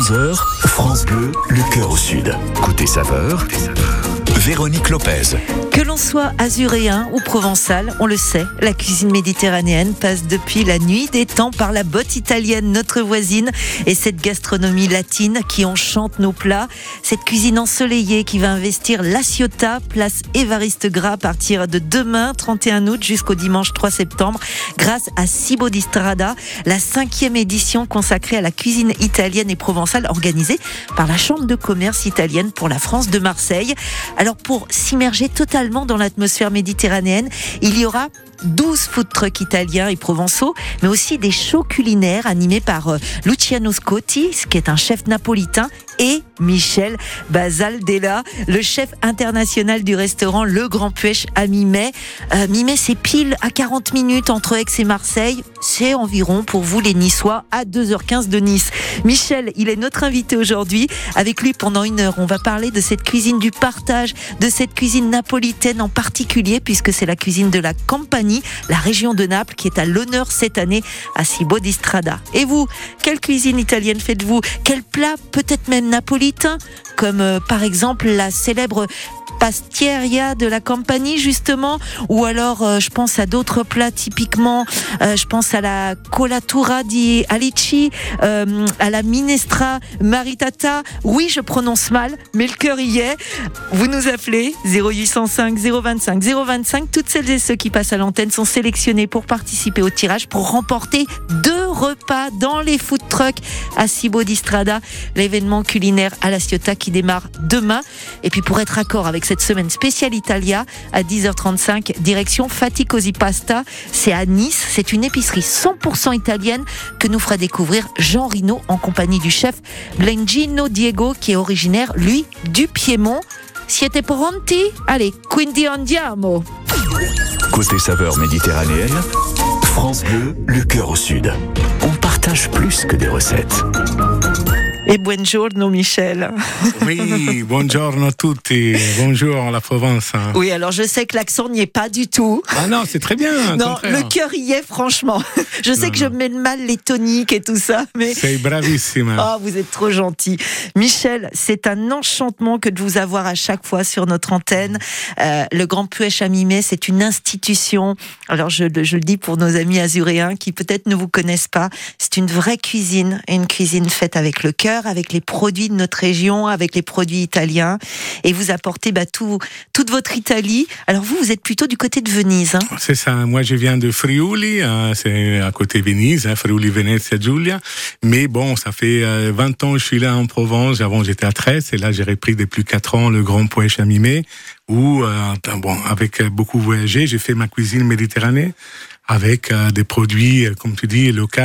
[0.00, 0.34] 11h,
[0.66, 2.34] France Bleu, le cœur au sud.
[2.62, 3.46] Côté saveur,
[4.40, 5.36] Véronique Lopez.
[5.70, 10.78] Que l'on soit azuréen ou provençal, on le sait, la cuisine méditerranéenne passe depuis la
[10.78, 13.50] nuit des temps par la botte italienne, notre voisine,
[13.84, 16.68] et cette gastronomie latine qui enchante nos plats.
[17.02, 22.32] Cette cuisine ensoleillée qui va investir La Ciotat, place Évariste Gras, à partir de demain,
[22.32, 24.40] 31 août, jusqu'au dimanche 3 septembre,
[24.78, 26.34] grâce à Cibo di Strada,
[26.64, 30.58] la cinquième édition consacrée à la cuisine italienne et provençale, organisée
[30.96, 33.74] par la Chambre de commerce italienne pour la France de Marseille.
[34.36, 37.28] Pour s'immerger totalement dans l'atmosphère méditerranéenne.
[37.62, 38.08] Il y aura
[38.44, 43.72] 12 food trucks italiens et provençaux, mais aussi des shows culinaires animés par euh, Luciano
[43.72, 46.96] Scotti, qui est un chef napolitain, et Michel
[47.28, 51.92] Basaldella, le chef international du restaurant Le Grand Puech à Mimet.
[52.34, 55.44] Euh, Mimet, c'est pile à 40 minutes entre Aix et Marseille.
[55.60, 58.70] C'est environ pour vous les Niçois à 2h15 de Nice.
[59.04, 60.88] Michel, il est notre invité aujourd'hui.
[61.16, 64.74] Avec lui pendant une heure, on va parler de cette cuisine du partage, de cette
[64.74, 69.54] cuisine napolitaine en particulier, puisque c'est la cuisine de la Campanie, la région de Naples,
[69.54, 70.82] qui est à l'honneur cette année
[71.14, 72.20] à Cibo di Strada.
[72.34, 72.66] Et vous,
[73.02, 74.40] quelle cuisine italienne faites-vous?
[74.64, 76.58] Quel plat, peut-être même napolitain,
[76.96, 78.86] comme euh, par exemple la célèbre
[79.38, 81.78] pastieria de la Campanie justement?
[82.10, 84.66] Ou alors euh, je pense à d'autres plats typiquement
[85.00, 87.90] euh, je pense à la colatura di Alici
[88.20, 90.82] à la minestra maritata.
[91.04, 93.16] Oui je prononce mal mais le cœur y est.
[93.72, 98.44] Vous nous appelez 0805 025 025 toutes celles et ceux qui passent à l'antenne sont
[98.44, 101.06] sélectionnés pour participer au tirage pour remporter
[101.42, 103.38] deux repas dans les food trucks
[103.76, 104.80] à Cibo di Strada
[105.16, 107.80] l'événement culinaire à la Ciotat qui démarre demain
[108.22, 113.64] et puis pour être accord avec cette semaine spéciale Italia à 10h35, direction Faticosi Pasta.
[113.92, 114.66] C'est à Nice.
[114.70, 116.64] C'est une épicerie 100% italienne
[116.98, 119.54] que nous fera découvrir Jean Rino en compagnie du chef
[119.98, 123.20] Glengino Diego qui est originaire, lui, du Piémont.
[123.70, 124.72] Siete pronti?
[124.88, 126.42] Allez, quindi andiamo!
[127.52, 129.00] Côté saveur méditerranéenne,
[129.62, 131.32] France Bleu, le cœur au sud.
[131.82, 133.62] On partage plus que des recettes.
[134.92, 136.32] Et buongiorno Michel.
[136.82, 138.74] Oui, buongiorno a tutti.
[138.98, 140.10] Bonjour la Provence.
[140.34, 142.42] Oui, alors je sais que l'accent n'y est pas du tout.
[142.48, 143.54] Ah non, c'est très bien.
[143.56, 145.22] Non, le cœur y est, franchement.
[145.62, 148.14] Je sais Non, que je mets mal les toniques et tout ça, mais.
[148.14, 149.16] C'est bravissime.
[149.16, 150.38] Oh, vous êtes trop gentil.
[150.74, 154.78] Michel, c'est un enchantement que de vous avoir à chaque fois sur notre antenne.
[155.20, 157.94] Euh, le Grand Puech à Mimet, c'est une institution.
[158.28, 161.70] Alors, je, je le dis pour nos amis azuréens qui peut-être ne vous connaissent pas.
[161.98, 165.98] C'est une vraie cuisine, une cuisine faite avec le cœur, avec les produits de notre
[165.98, 167.78] région, avec les produits italiens.
[168.24, 169.38] Et vous apportez bah, tout,
[169.72, 170.66] toute votre Italie.
[170.86, 172.54] Alors, vous, vous êtes plutôt du côté de Venise.
[172.54, 172.76] Hein?
[172.78, 173.14] C'est ça.
[173.26, 177.60] Moi, je viens de Friuli, hein, c'est à côté Venise, hein, Friuli, Venezia, Giulia.
[178.04, 180.80] Mais bon, ça fait euh, 20 ans que je suis là en Provence.
[180.80, 183.84] Avant, j'étais à Tresse et là, j'ai repris depuis 4 ans le Grand Poèche à
[183.84, 184.24] Mimé,
[184.68, 188.52] où, euh, bon, avec beaucoup voyagé, j'ai fait ma cuisine méditerranéenne
[189.10, 191.40] avec euh, des produits, euh, comme tu dis, locaux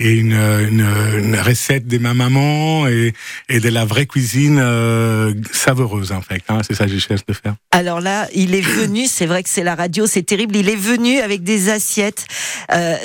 [0.00, 0.84] et une, une,
[1.18, 3.14] une recette de ma maman et,
[3.48, 6.42] et de la vraie cuisine euh, savoureuse, en fait.
[6.48, 7.54] Hein, c'est ça que je cherche de faire.
[7.70, 10.74] Alors là, il est venu, c'est vrai que c'est la radio, c'est terrible, il est
[10.74, 12.26] venu avec des assiettes
[12.72, 12.96] euh,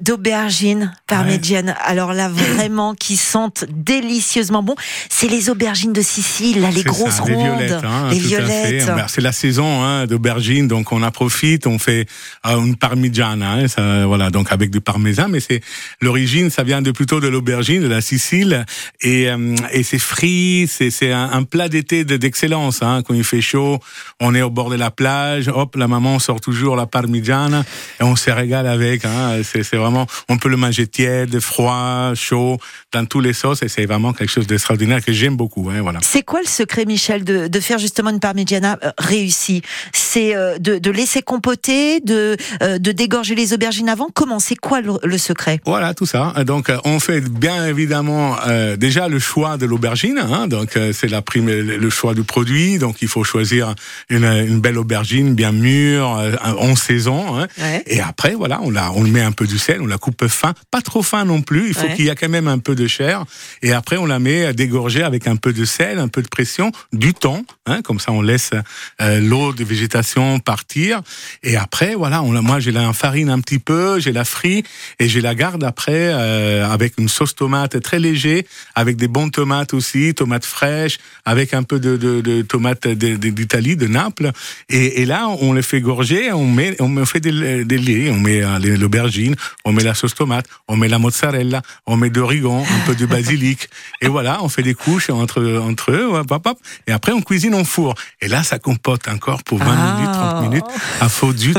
[0.00, 1.74] d'aubergines parmigianes.
[1.84, 4.76] Alors là, vraiment, qui sentent délicieusement bon.
[5.10, 7.30] C'est les aubergines de Sicile, là, les grosses ça, rondes.
[7.30, 7.84] Les violettes.
[7.84, 8.86] hein, les violettes.
[8.86, 12.06] Ben, c'est la saison hein, d'aubergines, donc on en profite, on fait
[12.46, 13.31] euh, une parmigiana,
[13.68, 15.60] ça, voilà, donc avec du parmesan, mais c'est
[16.00, 18.64] l'origine, ça vient de plutôt de l'aubergine, de la Sicile,
[19.00, 22.82] et, euh, et c'est frit, c'est un, un plat d'été de- d'excellence.
[22.82, 23.78] Hein, quand il fait chaud,
[24.20, 27.64] on est au bord de la plage, hop, la maman sort toujours la parmigiana
[28.00, 29.04] et on se régale avec.
[29.04, 32.58] Hein, c'est vraiment, on peut le manger tiède, froid, chaud,
[32.92, 35.70] dans tous les sauces, et c'est vraiment quelque chose d'extraordinaire que j'aime beaucoup.
[35.70, 36.00] Hein, voilà.
[36.02, 39.62] C'est quoi le secret, Michel, de, de faire justement une parmigiana euh, réussie?
[39.92, 42.78] C'est euh, de, laisser compoter, de, euh,
[43.12, 44.08] dégorger les aubergines avant?
[44.14, 44.38] Comment?
[44.38, 45.60] C'est quoi le, le secret?
[45.66, 46.32] Voilà, tout ça.
[46.46, 50.18] Donc, euh, on fait bien évidemment euh, déjà le choix de l'aubergine.
[50.18, 52.78] Hein, donc, euh, c'est la prime, le choix du produit.
[52.78, 53.74] Donc, il faut choisir
[54.08, 57.38] une, une belle aubergine bien mûre, euh, en saison.
[57.38, 57.48] Hein.
[57.58, 57.82] Ouais.
[57.86, 60.54] Et après, voilà, on la, on met un peu du sel, on la coupe fin,
[60.70, 61.68] pas trop fin non plus.
[61.68, 61.94] Il faut Ouais.
[61.94, 63.24] qu'il y ait quand même un peu de chair.
[63.60, 66.28] Et après, on la met à dégorger avec un peu de sel, un peu de
[66.28, 67.42] pression, du temps.
[67.66, 68.52] Hein, comme ça, on laisse
[69.00, 71.02] l'eau de végétation partir.
[71.42, 74.62] Et après, voilà, on, moi, j'ai là un farine un petit peu, j'ai la frie
[75.00, 78.46] et j'ai la garde après euh, avec une sauce tomate très léger,
[78.76, 83.76] avec des bons tomates aussi, tomates fraîches, avec un peu de, de, de tomates d'Italie,
[83.76, 84.30] de, Naples.
[84.68, 88.20] Et, et, là, on les fait gorger, on met, on fait des, des laits, on
[88.20, 89.34] met euh, l'aubergine,
[89.64, 92.94] on met la sauce tomate, on met la mozzarella, on met de rigon, un peu
[92.94, 93.68] de basilic.
[94.00, 97.54] Et voilà, on fait des couches entre, entre eux, hop, hop, et après on cuisine
[97.56, 97.96] au four.
[98.20, 99.94] Et là, ça compote encore pour 20 ah.
[99.96, 100.70] minutes, 30 minutes,
[101.00, 101.52] à faux du,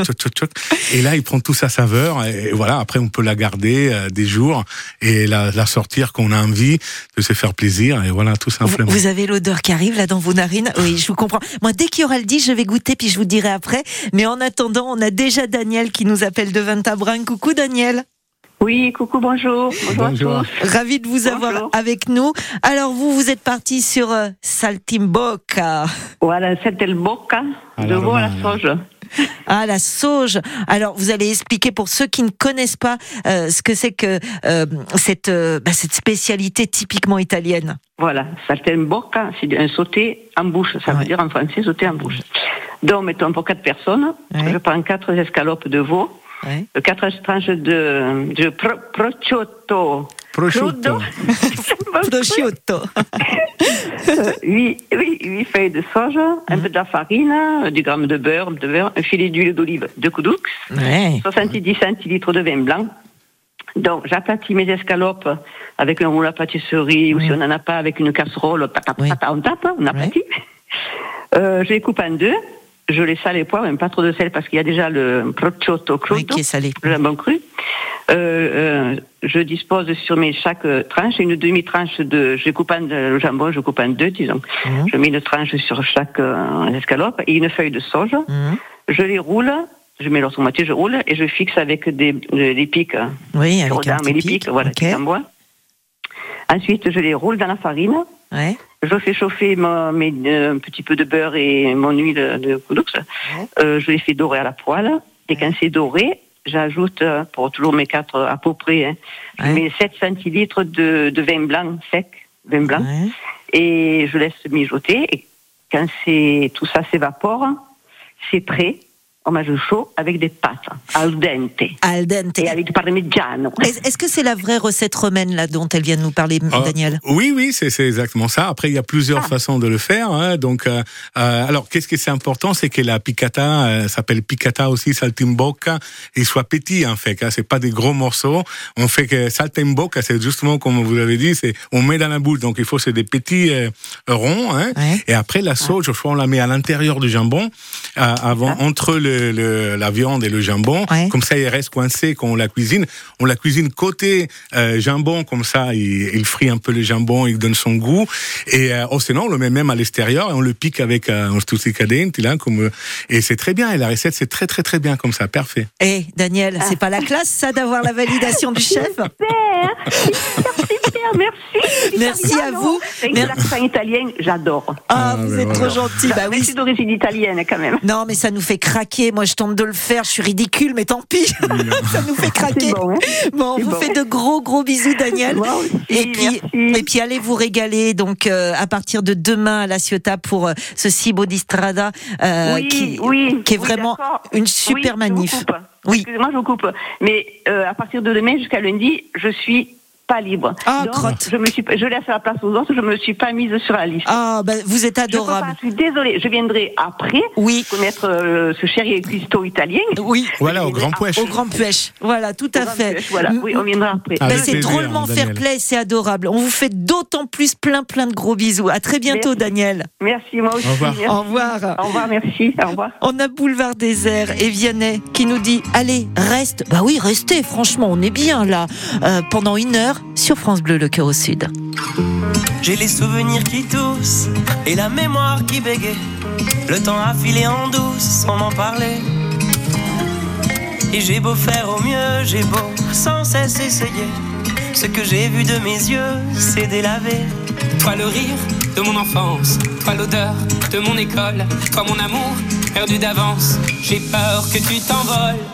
[0.92, 2.24] et là, il prend tout sa saveur.
[2.24, 4.64] Et voilà, après, on peut la garder euh, des jours
[5.00, 6.78] et la, la sortir quand on a envie
[7.16, 8.04] de se faire plaisir.
[8.04, 8.90] Et voilà, tout simplement.
[8.90, 10.72] Vous avez l'odeur qui arrive là dans vos narines?
[10.78, 11.40] Oui, je vous comprends.
[11.62, 13.82] Moi, dès qu'il y aura le dit, je vais goûter puis je vous dirai après.
[14.12, 17.24] Mais en attendant, on a déjà Daniel qui nous appelle de Vintabrin.
[17.24, 18.04] Coucou Daniel.
[18.60, 19.74] Oui, coucou, bonjour.
[19.96, 22.32] Bonjour, Ravi de vous avoir avec nous.
[22.62, 25.84] Alors vous, vous êtes parti sur euh, Saltimbocca.
[26.22, 27.42] Voilà, Saltimbocca,
[27.78, 28.70] de veau à la sauge.
[29.46, 30.38] Ah, la sauge.
[30.66, 34.18] Alors, vous allez expliquer pour ceux qui ne connaissent pas euh, ce que c'est que
[34.44, 34.66] euh,
[34.96, 37.76] cette, bah, cette spécialité typiquement italienne.
[37.98, 40.76] Voilà, saltimbocca, c'est un sauté en bouche.
[40.84, 42.18] Ça veut dire en français sauté en bouche.
[42.82, 46.10] Donc, mettons pour quatre personnes, je prends quatre escalopes de veau
[46.46, 46.66] ouais.
[46.82, 50.08] quatre tranches de, de pro, prosciutto.
[50.34, 50.98] Prosciutto.
[52.10, 52.82] prosciutto.
[54.42, 58.50] oui, oui, huit feuilles de soja, un peu de la farine, du gramme de beurre,
[58.50, 60.28] de beurre un filet d'huile d'olive, deux coups
[60.72, 61.20] ouais.
[61.22, 62.88] 70 centilitres de vin blanc.
[63.76, 65.28] Donc, j'aplatis mes escalopes
[65.78, 68.92] avec un rouleau à pâtisserie, ou si on n'en a pas, avec une casserole, pata,
[68.94, 70.24] pata, on tape, on aplatit.
[71.36, 72.34] Euh, je les coupe en deux
[72.88, 74.90] je les sale et poivre, même pas trop de sel parce qu'il y a déjà
[74.90, 77.40] le prosciutto crudo, le jambon cru.
[78.10, 82.80] Euh, euh, je dispose sur mes chaque tranche une demi tranche de, je coupe en
[82.80, 84.42] le jambon, je coupe en deux, disons.
[84.66, 84.86] Mhm.
[84.92, 88.12] Je mets une tranche sur chaque euh, escalope et une feuille de sauge.
[88.12, 88.56] Mhm.
[88.88, 89.52] Je les roule.
[90.00, 92.96] Je mets l'autre moitié, je roule et je fixe avec des, des pics.
[93.34, 95.22] Oui, avec un petit pic, voilà, en bois.
[96.48, 98.04] Ensuite, je les roule dans la farine.
[98.32, 98.56] Ouais.
[98.82, 102.84] Je fais chauffer mes, euh, un petit peu de beurre et mon huile de coudoux.
[103.60, 105.00] Euh, je les fais dorer à la poêle.
[105.28, 108.96] Et quand c'est doré, j'ajoute, euh, pour toujours mes quatre à peu près, hein,
[109.38, 112.06] je mets 7 centilitres de, de, vin blanc sec,
[112.46, 112.84] vin blanc,
[113.52, 115.06] et je laisse mijoter.
[115.12, 115.26] Et
[115.70, 117.46] quand c'est tout ça s'évapore,
[118.30, 118.78] c'est prêt
[119.24, 121.62] fromage chaud avec des pâtes al dente.
[121.80, 122.38] Al dente.
[122.38, 123.50] Et avec du parmigiano.
[123.62, 126.60] Est-ce que c'est la vraie recette romaine là dont elle vient de nous parler, ah,
[126.60, 127.00] Daniel?
[127.04, 128.48] Oui, oui, c'est exactement ça.
[128.48, 129.28] Après, il y a plusieurs ah.
[129.28, 130.10] façons de le faire.
[130.12, 130.36] Hein.
[130.36, 130.82] Donc, euh,
[131.16, 135.78] euh, alors, qu'est-ce qui est important, c'est que la piccata euh, s'appelle piccata aussi saltimbocca,
[136.16, 137.22] et soit petit en fait.
[137.22, 137.30] Hein.
[137.30, 138.42] C'est pas des gros morceaux.
[138.76, 142.18] On fait que saltimbocca, c'est justement comme vous l'avez dit, c'est on met dans la
[142.18, 142.40] bouche.
[142.40, 143.50] Donc, il faut c'est des petits
[144.06, 144.54] ronds.
[144.54, 144.72] Hein.
[145.08, 147.50] Et après, la sauge, on la met à l'intérieur du jambon,
[147.96, 150.86] avant entre le la viande et le jambon.
[151.10, 152.86] Comme ça, il reste coincé quand on la cuisine.
[153.20, 157.26] On la cuisine côté euh, jambon, comme ça, il, il, frit un peu le jambon,
[157.26, 158.06] il donne son goût.
[158.48, 161.08] Et euh, oh, sinon, on le met même à l'extérieur et on le pique avec
[161.08, 162.70] un euh, là, comme
[163.08, 163.72] et c'est très bien.
[163.72, 165.66] Et la recette, c'est très très très bien comme ça, parfait.
[165.80, 168.88] Eh, Daniel, c'est pas la classe ça d'avoir la validation du chef
[171.16, 171.98] merci.
[171.98, 172.80] Merci à vous.
[173.12, 174.74] L'accent italien, j'adore.
[174.88, 176.08] Ah, ah vous êtes trop gentil.
[176.08, 176.42] Bah oui.
[176.42, 177.78] C'est d'origine italienne quand même.
[177.82, 179.03] Non, mais ça nous fait craquer.
[179.12, 180.04] Moi, je tente de le faire.
[180.04, 181.26] Je suis ridicule, mais tant pis.
[181.92, 182.72] ça nous fait craquer.
[182.72, 182.98] Bon, hein
[183.32, 185.38] bon, on vous fait de gros, gros bisous, Daniel.
[185.88, 187.94] et puis, et puis, allez vous régaler.
[187.94, 191.92] Donc, euh, à partir de demain à La Ciotat pour euh, ce Cibo di Strada,
[192.22, 193.96] euh, qui, oui, qui, est vraiment
[194.32, 195.44] une super manif.
[195.86, 195.98] Oui.
[195.98, 196.66] Excusez-moi, je vous coupe.
[197.00, 200.54] Mais à partir de demain jusqu'à lundi, je suis pas libre.
[200.66, 201.28] Ah, crotte.
[201.30, 202.74] Je me suis, je laisse la place aux autres.
[202.74, 204.06] Je me suis pas mise sur la liste.
[204.08, 205.48] Ah, ben, vous êtes adorable.
[205.54, 206.20] Je, suis désolée.
[206.20, 207.22] Je viendrai après.
[207.36, 207.64] Oui.
[207.70, 209.80] Connaître euh, ce chéri cuistot italien.
[209.98, 210.28] Oui.
[210.40, 211.18] Voilà, au Grand Puech.
[211.18, 211.92] Au Grand Puech.
[212.00, 213.02] Voilà, tout à fait.
[213.10, 213.30] voilà.
[213.42, 214.16] Oui, on viendra après.
[214.20, 215.58] Ben, c'est drôlement fair play.
[215.58, 216.28] C'est adorable.
[216.28, 218.68] On vous fait d'autant plus plein, plein de gros bisous.
[218.68, 219.84] À très bientôt, Daniel.
[220.00, 220.66] Merci, moi aussi.
[220.66, 220.94] Au revoir.
[221.08, 221.76] Au revoir.
[221.78, 222.54] Au revoir, merci.
[222.62, 222.90] Au revoir.
[223.00, 226.64] On a Boulevard Désert et Vianney qui nous dit Allez, reste.
[226.70, 227.42] Bah oui, restez.
[227.42, 228.66] Franchement, on est bien là.
[229.02, 231.48] Euh, pendant une heure sur France Bleu le cœur au sud.
[232.62, 234.28] J'ai les souvenirs qui toussent
[234.66, 235.96] et la mémoire qui bégaye.
[236.68, 239.00] Le temps a filé en douce sans m'en parler.
[240.92, 244.08] Et j'ai beau faire au mieux, j'ai beau sans cesse essayer.
[244.72, 247.18] Ce que j'ai vu de mes yeux, c'est délavé.
[247.80, 248.38] Toi le rire
[248.76, 250.34] de mon enfance, toi l'odeur
[250.72, 252.34] de mon école, toi mon amour
[252.72, 253.58] perdu d'avance.
[253.82, 255.53] J'ai peur que tu t'envoles.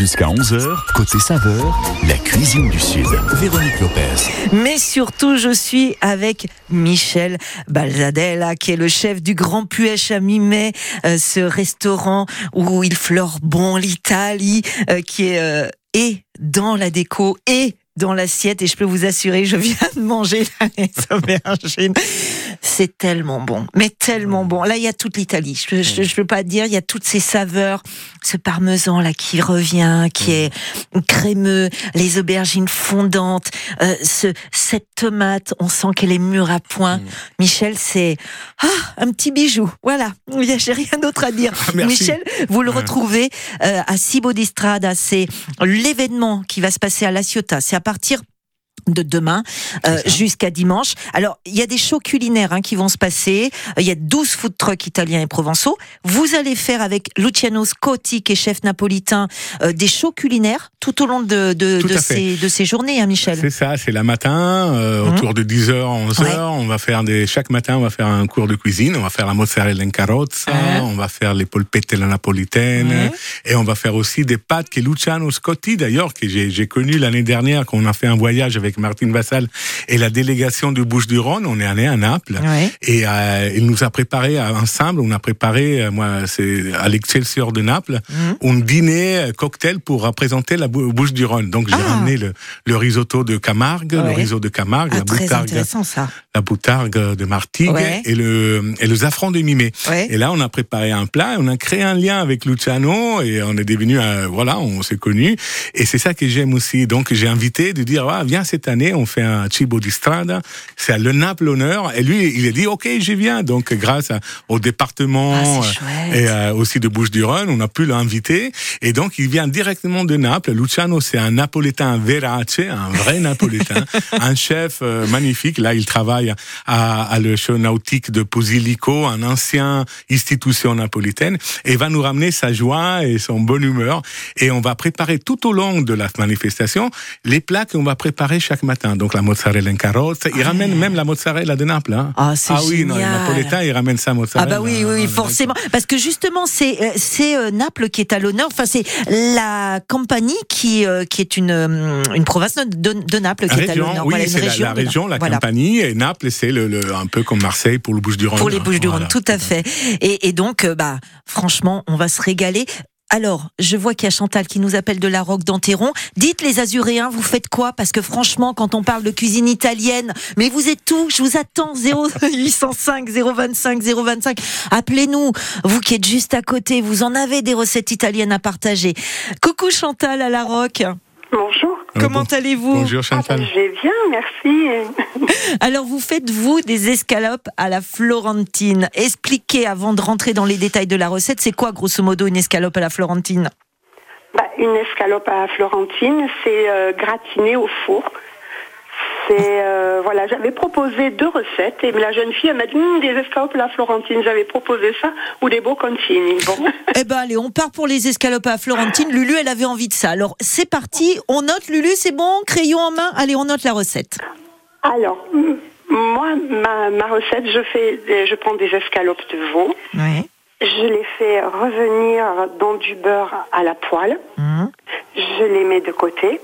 [0.00, 1.78] Jusqu'à 11h, côté saveur,
[2.08, 3.04] la cuisine du Sud.
[3.34, 4.30] Véronique Lopez.
[4.50, 7.36] Mais surtout, je suis avec Michel
[7.68, 10.72] Balzadella, qui est le chef du Grand Puech à Mimet,
[11.04, 16.90] euh, ce restaurant où il fleure bon l'Italie, euh, qui est euh, et dans la
[16.90, 20.46] déco et dans l'assiette et je peux vous assurer, je viens de manger
[20.78, 21.94] les aubergines.
[22.62, 24.62] C'est tellement bon, mais tellement bon.
[24.62, 25.62] Là, il y a toute l'Italie.
[25.68, 27.82] Je, ne peux pas dire, il y a toutes ces saveurs,
[28.22, 30.52] ce parmesan là qui revient, qui est
[31.06, 33.50] crémeux, les aubergines fondantes,
[33.82, 37.00] euh, ce, cette tomate, on sent qu'elle est mûre à point.
[37.38, 38.16] Michel, c'est
[38.62, 38.66] ah,
[38.98, 39.70] un petit bijou.
[39.82, 40.12] Voilà,
[40.58, 41.52] j'ai rien d'autre à dire.
[41.74, 43.30] Michel, vous le retrouvez
[43.62, 44.94] euh, à Cibo d'Istrada.
[44.94, 45.26] C'est
[45.62, 47.60] l'événement qui va se passer à La Ciotat.
[47.60, 48.20] C'est partir
[48.94, 49.42] de demain
[49.86, 50.94] euh, jusqu'à dimanche.
[51.12, 53.50] Alors, il y a des shows culinaires hein, qui vont se passer.
[53.78, 55.76] Il y a 12 food trucks italiens et provençaux.
[56.04, 59.28] Vous allez faire avec Luciano Scotti, qui est chef napolitain,
[59.62, 63.06] euh, des shows culinaires tout au long de, de, de, ces, de ces, journées, hein,
[63.06, 63.38] Michel?
[63.38, 65.14] C'est ça, c'est la matin, euh, mhm.
[65.14, 66.40] autour de 10h, 11h.
[66.48, 68.96] On va faire des, chaque matin, on va faire un cours de cuisine.
[68.96, 73.10] On va faire la mozzarella in carrozza, on va faire les polpette la napolitaine,
[73.44, 77.22] et on va faire aussi des pâtes que Luciano Scotti, d'ailleurs, que j'ai connu l'année
[77.22, 79.46] dernière, quand on a fait un voyage avec Martine Vassal
[79.88, 81.46] et la délégation du Bouches-du-Rhône.
[81.46, 82.38] On est allé à Naples
[82.82, 85.00] et euh, il nous a préparé ensemble.
[85.00, 88.50] On a préparé, euh, moi, c'est à l'Excelsior de Naples, mhm.
[88.50, 91.50] un dîner euh, cocktail pour représenter la Bouche-du-Rhône.
[91.50, 91.94] Donc j'ai ah.
[91.94, 96.08] ramené le, risotto de Camargue, le risotto de Camargue, ah, la boutargue, ça.
[96.34, 99.72] La boutargue de Martigues et le et le zafran de Mimé.
[100.08, 103.42] Et là, on a préparé un plat, on a créé un lien avec Luciano et
[103.42, 105.36] on est devenu, voilà, on s'est connus.
[105.74, 106.86] Et c'est ça que j'aime aussi.
[106.86, 110.40] Donc j'ai invité de dire, ah, viens cette année, on fait un Cibo di Strada.
[110.76, 111.92] C'est à Le Naples l'honneur.
[111.96, 113.42] Et lui, il a dit, OK, j'y viens.
[113.42, 114.12] Donc, grâce
[114.48, 118.52] au département ah, et euh, aussi de Bouches-du-Rhône, on a pu l'inviter.
[118.82, 120.52] Et donc, il vient directement de Naples.
[120.52, 125.58] Luciano, c'est un napolitain verace, un vrai napolitain, un chef euh, magnifique.
[125.58, 126.19] Là, il travaille
[126.66, 132.30] à, à le show nautique de Posilico, un ancien institution napolitaine, et va nous ramener
[132.30, 134.02] sa joie et son bonne humeur.
[134.36, 136.90] Et on va préparer tout au long de la manifestation
[137.24, 138.96] les plats qu'on va préparer chaque matin.
[138.96, 140.28] Donc la mozzarella in carrozza.
[140.34, 141.94] Il ramène même la mozzarella de Naples.
[141.94, 142.12] Hein.
[142.16, 144.56] Ah, c'est ah oui, non, les Napolitains, ils ramènent ça mozzarella.
[144.56, 145.54] Ah bah oui, oui, forcément.
[145.72, 148.48] Parce que justement, c'est euh, c'est euh, Naples qui est à l'honneur.
[148.50, 151.50] Enfin, c'est la Campanie qui euh, qui est une
[152.14, 154.06] une province de, de Naples qui est à l'honneur.
[154.06, 157.78] Oui, c'est la, la, région, la Campanie, et Naples, c'est le, un peu comme Marseille
[157.78, 158.38] pour le Bouches-du-Rhône.
[158.38, 159.62] Pour les Bouches-du-Rhône, tout à fait.
[160.00, 162.66] Et, et donc, bah, franchement, on va se régaler.
[163.12, 165.92] alors, je vois qu'il y a Chantal qui nous appelle de la Roque d'Anteron.
[166.16, 167.72] Dites les Azuréens, vous faites quoi?
[167.72, 171.36] Parce que franchement, quand on parle de cuisine italienne, mais vous êtes tout, je vous
[171.36, 174.38] attends 0805 025 025.
[174.70, 175.32] Appelez-nous,
[175.64, 178.94] vous qui êtes juste à côté, vous en avez des recettes italiennes à partager.
[179.42, 180.84] Coucou Chantal à la Roque.
[181.32, 181.78] Bonjour.
[181.96, 183.40] Euh, Comment allez-vous Bonjour Chantal.
[183.42, 184.88] Ah, je vais bien, merci.
[185.60, 188.88] Alors vous faites vous des escalopes à la Florentine.
[188.94, 192.36] Expliquez avant de rentrer dans les détails de la recette, c'est quoi grosso modo une
[192.36, 193.50] escalope à la Florentine?
[194.34, 198.04] Bah, Une escalope à la Florentine, c'est euh, gratiné au four.
[199.38, 203.54] Euh, voilà, j'avais proposé deux recettes et la jeune fille m'a dit hum, des escalopes
[203.54, 204.22] à la Florentine.
[204.24, 206.34] J'avais proposé ça ou des bocconcini.
[206.46, 206.56] Bon.
[206.96, 209.10] eh ben allez, on part pour les escalopes à la Florentine.
[209.10, 210.10] Lulu, elle avait envie de ça.
[210.10, 211.18] Alors c'est parti.
[211.28, 213.10] On note Lulu, c'est bon, crayon en main.
[213.16, 214.18] Allez, on note la recette.
[214.82, 215.18] Alors.
[215.92, 219.74] Moi, ma, recette, je fais, je prends des escalopes de veau.
[220.60, 224.20] Je les fais revenir dans du beurre à la poêle.
[224.36, 224.66] Mmh.
[225.16, 226.40] Je les mets de côté.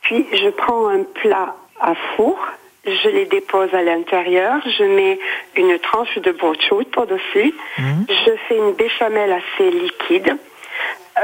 [0.00, 2.38] Puis je prends un plat à four.
[2.84, 4.60] Je les dépose à l'intérieur.
[4.66, 5.18] Je mets
[5.56, 6.34] une tranche de
[6.68, 7.54] chaude par-dessus.
[7.78, 8.06] Mhm.
[8.08, 10.36] Je fais une béchamel assez liquide.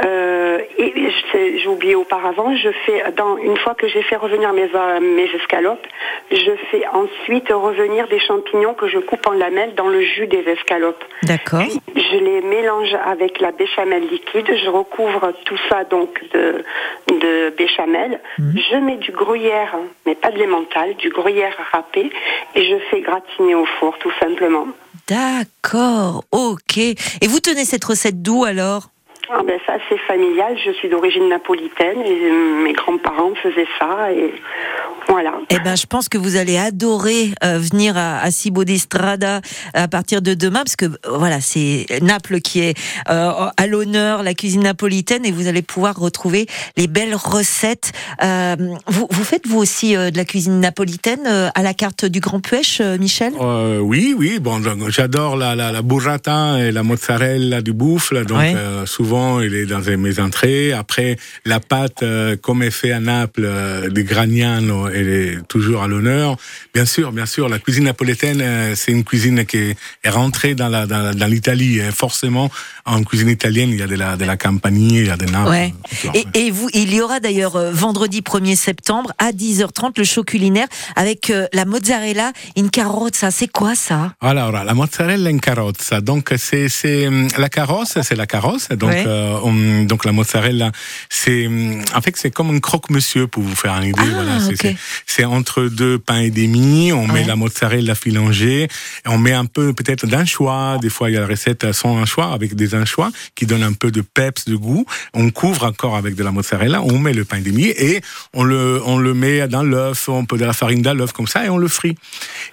[0.05, 0.93] Euh, et
[1.33, 5.31] j'ai oublié auparavant, je fais dans une fois que j'ai fait revenir mes euh, mes
[5.35, 5.87] escalopes,
[6.31, 10.45] je fais ensuite revenir des champignons que je coupe en lamelles dans le jus des
[10.47, 11.03] escalopes.
[11.23, 11.63] D'accord.
[11.97, 16.65] Je les mélange avec la béchamel liquide, je recouvre tout ça donc de
[17.09, 18.21] de béchamel.
[18.39, 18.59] Mhm.
[18.71, 22.11] Je mets du gruyère, mais pas de l'emmental, du gruyère râpé
[22.55, 24.67] et je fais gratiner au four tout simplement.
[25.09, 26.77] D'accord, ok.
[26.77, 28.91] Et vous tenez cette recette d'où alors?
[29.31, 32.31] Ah ben ça c'est familial, je suis d'origine napolitaine et
[32.65, 34.33] mes grands-parents faisaient ça et
[35.07, 35.35] voilà.
[35.51, 39.41] Eh ben je pense que vous allez adorer euh, venir à, à Cibo d'Estrada
[39.75, 42.79] à partir de demain parce que euh, voilà c'est Naples qui est
[43.11, 47.93] euh, à l'honneur, la cuisine napolitaine et vous allez pouvoir retrouver les belles recettes.
[48.21, 52.81] vous, vous faites vous aussi de la cuisine napolitaine à la carte du Grand Puech,
[52.99, 53.35] Michel?
[53.81, 58.43] Oui oui bon j'adore la, la, la, burrata et la mozzarella du bouffle donc
[58.87, 60.73] souvent il est dans mes entrées.
[60.73, 65.83] Après, la pâte, euh, comme est fait à Naples, euh, de Gragnano, elle est toujours
[65.83, 66.37] à l'honneur.
[66.75, 69.77] Bien sûr, bien sûr, la cuisine napolitaine, euh, c'est une cuisine qui est,
[70.09, 71.81] rentrée dans la dans, l'Italie.
[71.93, 72.51] Forcément,
[72.87, 75.27] en cuisine italienne, il y a de la de la Campanie, il y a des
[75.27, 75.51] Naples.
[75.51, 75.75] Ouais.
[76.15, 80.67] Et, et, vous, il y aura d'ailleurs vendredi 1er septembre à 10h30 le show culinaire
[80.97, 83.31] avec la mozzarella in carrozza.
[83.31, 84.15] C'est quoi ça?
[84.21, 86.01] Alors, la mozzarella in carrozza.
[86.01, 88.69] Donc, c'est c'est la carrosse, c'est la carrosse.
[88.71, 90.73] Donc, euh, donc la mozzarella,
[91.09, 91.49] c'est
[91.95, 93.99] en fait c'est comme un croque-monsieur pour vous faire une idée.
[93.99, 96.93] Ah, voilà, c'est entre deux pains et demi.
[96.93, 98.69] On met la mozzarella filangée,
[99.07, 100.79] on met un peu peut-être d'anchois.
[100.81, 103.73] Des fois il y a la recette sans anchois avec des anchois qui donnent un
[103.73, 104.85] peu de peps, de goût.
[105.15, 106.83] On couvre encore avec de la mozzarella.
[106.83, 108.01] On met le pain et demi et
[108.35, 111.27] on le on le met dans l'œuf, on peut de la farine dans l'œuf comme
[111.27, 111.97] ça et on le frit.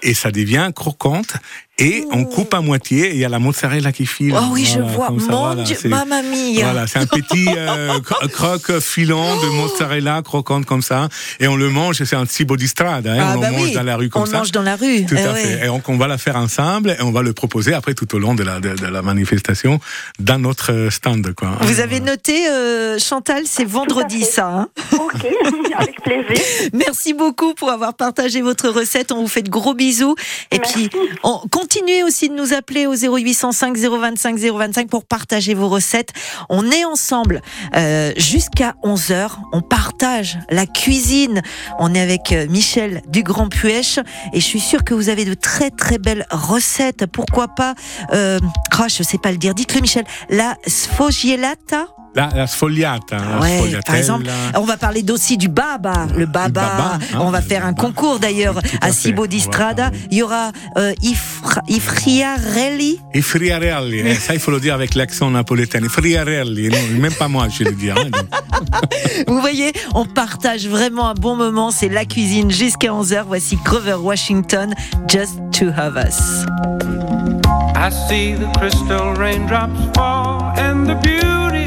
[0.02, 1.34] Et ça devient croquante
[1.78, 4.34] et on coupe à moitié et il y a la mozzarella qui file.
[4.38, 5.10] Oh oui, je vois.
[5.10, 6.64] Mon Dieu, mamma mia.
[6.64, 8.00] Voilà, c'est un petit euh,
[8.32, 11.10] croque filant de mozzarella croquante comme ça.
[11.40, 13.12] Et on le mange, c'est un cibo di strada.
[13.12, 14.38] Hein, ah on bah le mange dans la rue comme on ça.
[14.38, 15.06] On mange dans la rue.
[15.06, 15.66] Tout eh à fait.
[15.66, 18.20] Et donc on va la faire ensemble et on va le proposer après tout au
[18.20, 19.80] long de la, de, la manifestation
[20.20, 21.34] dans notre stand.
[21.34, 21.58] Quoi.
[21.62, 24.48] Vous avez noté, euh, Chantal, c'est vendredi ça.
[24.48, 25.26] Hein ok,
[25.78, 26.46] avec plaisir.
[26.74, 29.12] Merci beaucoup pour avoir partagé votre recette.
[29.12, 30.16] On vous fait de gros bisous.
[30.52, 30.90] Et puis,
[31.24, 36.10] on continuez aussi de nous appeler au 0805 025 025 pour partager vos recettes.
[36.48, 37.42] On est ensemble
[37.76, 39.30] euh, jusqu'à 11h.
[39.52, 41.42] On partage la cuisine.
[41.80, 43.98] On est avec euh, Michel du Grand Puech
[44.32, 47.08] et je suis sûre que vous avez de très très belles recettes.
[47.08, 47.74] Pourquoi pas,
[48.14, 48.40] euh,
[48.80, 49.56] oh, je sais pas le dire.
[49.56, 50.06] Dites-le Michel.
[50.30, 53.18] La sfogiellata la, la sfogliata.
[53.42, 54.26] Ouais, par exemple,
[54.56, 56.08] on va parler aussi du baba.
[56.16, 59.92] Le baba, baba hein, on va faire un concours d'ailleurs à Cibo d'Istrada.
[60.12, 63.00] Il y aura euh, Ifra, Ifriarelli?
[63.14, 65.84] Ifriarelli, eh, ça il faut le dire avec l'accent napolitain.
[65.84, 67.96] Ifriarelli, même pas moi je le dire.
[67.98, 68.10] Hein,
[69.28, 71.72] Vous voyez, on partage vraiment un bon moment.
[71.72, 73.24] C'est la cuisine jusqu'à 11h.
[73.28, 74.74] Voici Grover Washington,
[75.08, 76.46] Just to Have Us.
[77.78, 81.25] I see the crystal raindrops fall and the beauty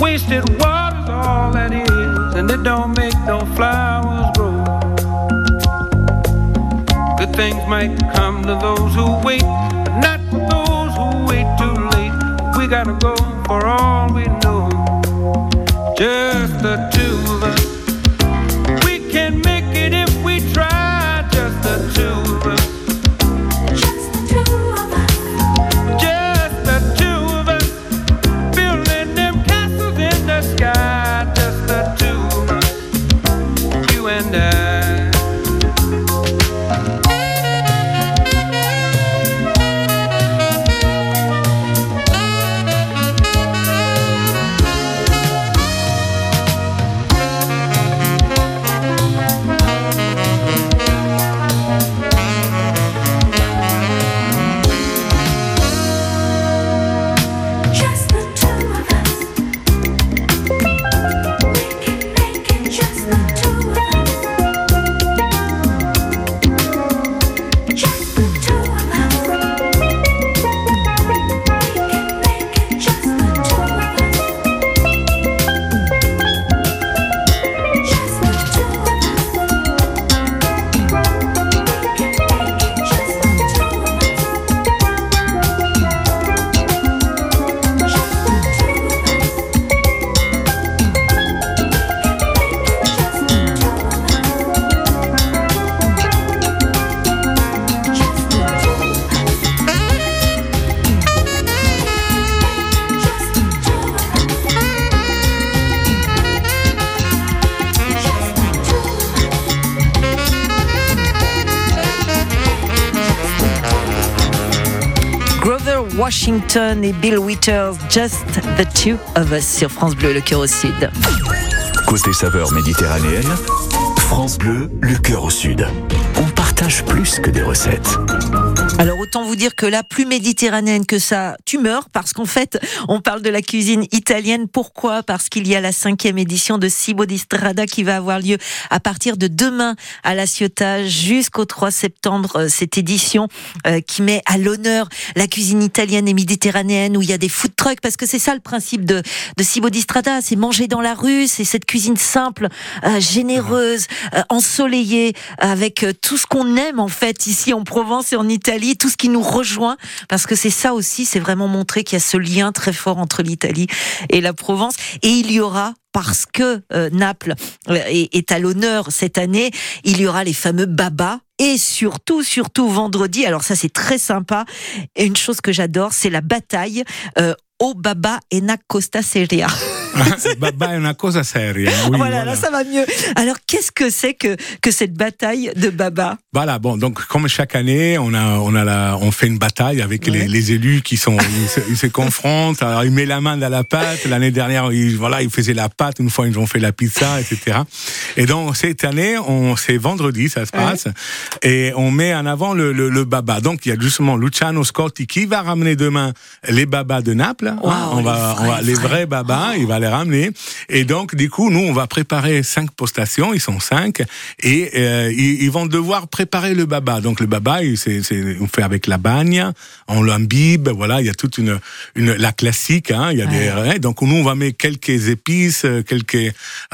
[0.00, 4.62] Wasted water's all that is, and it don't make no flowers grow.
[7.18, 11.76] Good things might come to those who wait, but not for those who wait too
[11.96, 12.12] late.
[12.58, 14.68] We gotta go for all we know.
[15.96, 16.95] Just the
[116.26, 118.24] Washington et Bill Withers, Just
[118.58, 120.90] the Two of Us sur France Bleu, le cœur au sud.
[121.86, 123.30] Côté saveur méditerranéenne,
[123.98, 125.68] France Bleu, le cœur au sud.
[126.16, 127.96] On partage plus que des recettes.
[128.80, 132.58] Alors autant vous dire que là, plus méditerranéenne que ça, tu meurs parce qu'en fait,
[132.86, 134.46] on parle de la cuisine italienne.
[134.46, 135.02] Pourquoi?
[135.02, 138.36] Parce qu'il y a la cinquième édition de Cibo di Strada qui va avoir lieu
[138.68, 142.36] à partir de demain à La Ciotat jusqu'au 3 septembre.
[142.36, 143.28] Euh, cette édition
[143.66, 147.30] euh, qui met à l'honneur la cuisine italienne et méditerranéenne où il y a des
[147.30, 149.02] food trucks parce que c'est ça le principe de,
[149.36, 152.48] de Cibo di Strada, c'est manger dans la rue, c'est cette cuisine simple,
[152.84, 153.86] euh, généreuse,
[154.28, 158.90] ensoleillée, avec tout ce qu'on aime en fait ici en Provence et en Italie tout
[158.90, 159.76] ce qui nous rejoint,
[160.08, 162.98] parce que c'est ça aussi, c'est vraiment montrer qu'il y a ce lien très fort
[162.98, 163.66] entre l'Italie
[164.10, 164.74] et la Provence.
[165.02, 167.34] Et il y aura parce que euh, Naples
[167.70, 169.50] euh, est, à l'honneur cette année,
[169.82, 173.24] il y aura les fameux babas et surtout, surtout vendredi.
[173.24, 174.44] Alors ça, c'est très sympa.
[174.94, 176.84] Et une chose que j'adore, c'est la bataille
[177.18, 179.48] euh, au baba et costa seria.
[180.38, 181.70] Baba è una cosa seria.
[181.88, 182.84] Oui, voilà, là ça va mieux.
[183.14, 186.18] Alors qu'est-ce que c'est que, que cette bataille de Baba?
[186.32, 189.80] Voilà, bon, donc comme chaque année, on, a, on, a la, on fait une bataille
[189.80, 191.16] avec les, les, élus qui sont,
[191.68, 192.62] ils se, confrontent.
[192.62, 194.04] Alors ils mettent la main dans la pâte.
[194.04, 195.98] L'année dernière, ils, voilà, ils faisaient la pâte.
[195.98, 197.58] Une fois, ils ont fait la pizza, etc.
[198.16, 200.88] Et donc cette année, on, c'est vendredi, ça se passe,
[201.42, 203.40] et on met en avant le, le, Baba.
[203.40, 206.12] Donc il y a justement Luciano Scotti qui va ramener demain
[206.48, 207.54] les Babas de Naples.
[207.62, 209.54] on, va, on va, les vrais Babas.
[209.56, 210.30] Il va ramener.
[210.68, 213.34] Et donc, du coup, nous, on va préparer cinq postations.
[213.34, 214.02] Ils sont cinq.
[214.42, 217.00] Et euh, ils, vont devoir préparer le baba.
[217.00, 218.00] Donc, le baba, c'est,
[218.40, 219.50] on fait avec la bagne,
[219.88, 220.68] on l'imbibe.
[220.68, 221.58] Voilà, il y a toute une,
[221.94, 222.90] une la classique.
[222.90, 226.14] Hein, il y a des, donc, nous, on va mettre quelques épices, quelques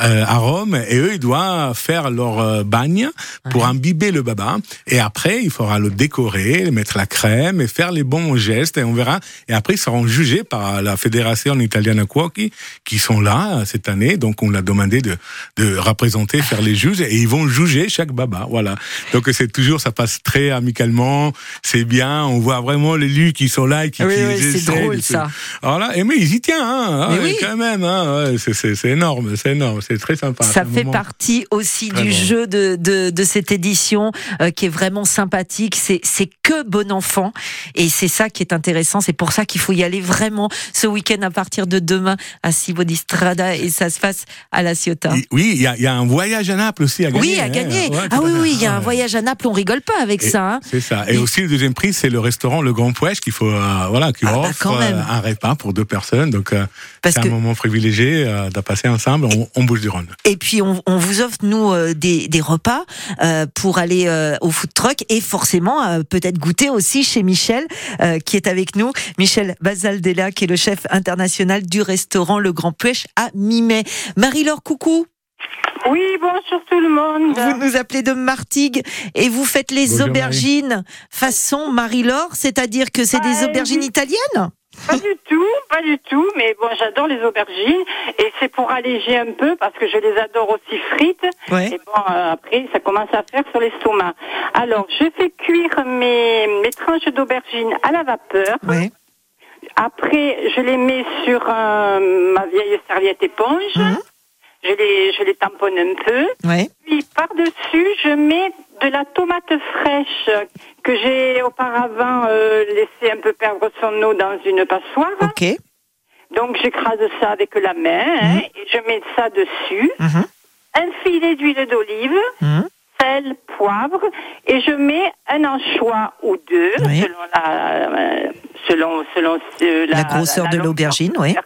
[0.01, 0.81] euh, arômes.
[0.89, 3.09] Et eux, ils doivent faire leur euh, bagne
[3.51, 4.57] pour imbiber le baba.
[4.87, 8.79] Et après, il faudra le décorer, mettre la crème et faire les bons gestes.
[8.79, 9.21] Et on verra.
[9.49, 12.53] Et après, ils seront jugés par la Fédération Italiana Cuochi
[12.85, 15.17] qui sont là cette année, donc on l'a demandé de,
[15.57, 18.47] de représenter, faire les juges, et ils vont juger chaque baba.
[18.51, 18.77] Voilà.
[19.13, 23.49] Donc c'est toujours, ça passe très amicalement, c'est bien, on voit vraiment les lus qui
[23.49, 25.29] sont là et qui, oui, oui, c'est drôle ça.
[25.63, 27.37] Alors là, et mais ils y tiennent, hein, oui.
[27.41, 30.45] quand même, hein, c'est énorme, c'est énorme, c'est très sympa.
[30.45, 35.05] Ça fait partie aussi du jeu de, de, de, cette édition euh, qui est vraiment
[35.05, 35.77] sympathique.
[35.77, 37.33] C'est que bon enfant,
[37.75, 39.01] et c'est ça qui est intéressant.
[39.01, 42.53] C'est pour ça qu'il faut y aller vraiment ce week-end à partir de demain à
[42.83, 45.15] Bodistrada et ça se fasse à la Ciotat.
[45.31, 47.35] Oui, il y, a un voyage à Naples aussi à gagner.
[47.35, 47.91] Oui, à gagner.
[48.11, 50.55] ah oui, oui, il y a un voyage à Naples, on rigole pas avec ça.
[50.55, 50.61] Hein.
[50.69, 51.05] C'est ça.
[51.09, 54.13] Et, aussi le deuxième prix, c'est le restaurant Le Grand Pouèche qu'il faut, euh, voilà,
[54.13, 56.31] qui ah, bah, offre euh, un repas pour deux personnes.
[56.31, 56.53] Donc
[57.05, 59.29] c'est un moment privilégié de passer ensemble.
[59.55, 60.09] On, bouge du Rhône.
[60.25, 62.85] Et puis on, vous offre nous des, des, repas
[63.55, 67.65] pour aller au food truck et forcément peut-être goûter aussi chez Michel
[68.25, 68.93] qui est avec nous.
[69.19, 73.85] Michel Basaldella, qui est le chef international du restaurant Le Grand Pêche à mi-mai.
[74.17, 75.07] Marie-Laure, coucou.
[75.91, 77.37] Oui, bonjour tout le monde.
[77.37, 78.83] Vous nous appelez de Martigues
[79.15, 84.51] et vous faites les aubergines façon Marie-Laure, c'est-à-dire que c'est des ah, aubergines italiennes
[84.87, 87.85] pas du tout, pas du tout, mais bon, j'adore les aubergines
[88.19, 91.25] et c'est pour alléger un peu parce que je les adore aussi frites.
[91.51, 94.15] Et bon, euh, après, ça commence à faire sur l'estomac.
[94.55, 98.59] Alors, je fais cuire mes, mes tranches d'aubergines à la vapeur.
[99.77, 103.77] Après, je les mets sur euh, ma vieille serviette éponge.
[103.77, 103.99] Mhm.
[104.65, 106.29] Je les, je les tamponne un peu.
[106.87, 110.31] Puis par-dessus, je mets de la tomate fraîche
[110.85, 115.11] que j'ai auparavant euh, laissé un peu perdre son eau dans une passoire.
[115.21, 115.57] Ok.
[116.37, 118.39] Donc j'écrase ça avec la main hein, mhm.
[118.39, 119.91] et je mets ça dessus.
[119.99, 120.25] Mhm.
[120.75, 122.19] Un filet d'huile d'olive
[123.03, 124.01] sel, poivre,
[124.47, 128.33] et je mets un anchois ou deux, selon la, euh,
[128.69, 129.39] selon, selon
[129.89, 131.37] la, grosseur de l'aubergine, oui.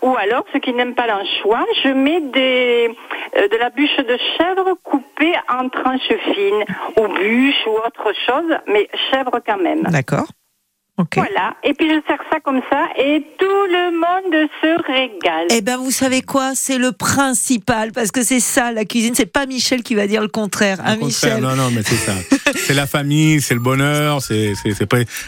[0.00, 2.90] Ou alors, ceux qui n'aiment pas l'anchois, je mets des,
[3.36, 6.64] euh, de la bûche de chèvre coupée en tranches fines,
[6.96, 9.82] ou bûche ou autre chose, mais chèvre quand même.
[9.82, 10.26] D'accord.
[11.14, 11.54] Voilà.
[11.64, 15.46] Et puis je sers ça comme ça et tout le monde se régale.
[15.50, 16.52] Eh ben vous savez quoi?
[16.54, 19.14] C'est le principal parce que c'est ça la cuisine.
[19.14, 20.78] C'est pas Michel qui va dire le contraire.
[20.84, 21.40] Hein, Michel?
[21.42, 22.12] Non, non, mais c'est ça.
[22.56, 24.54] c'est la famille, c'est le bonheur, c'est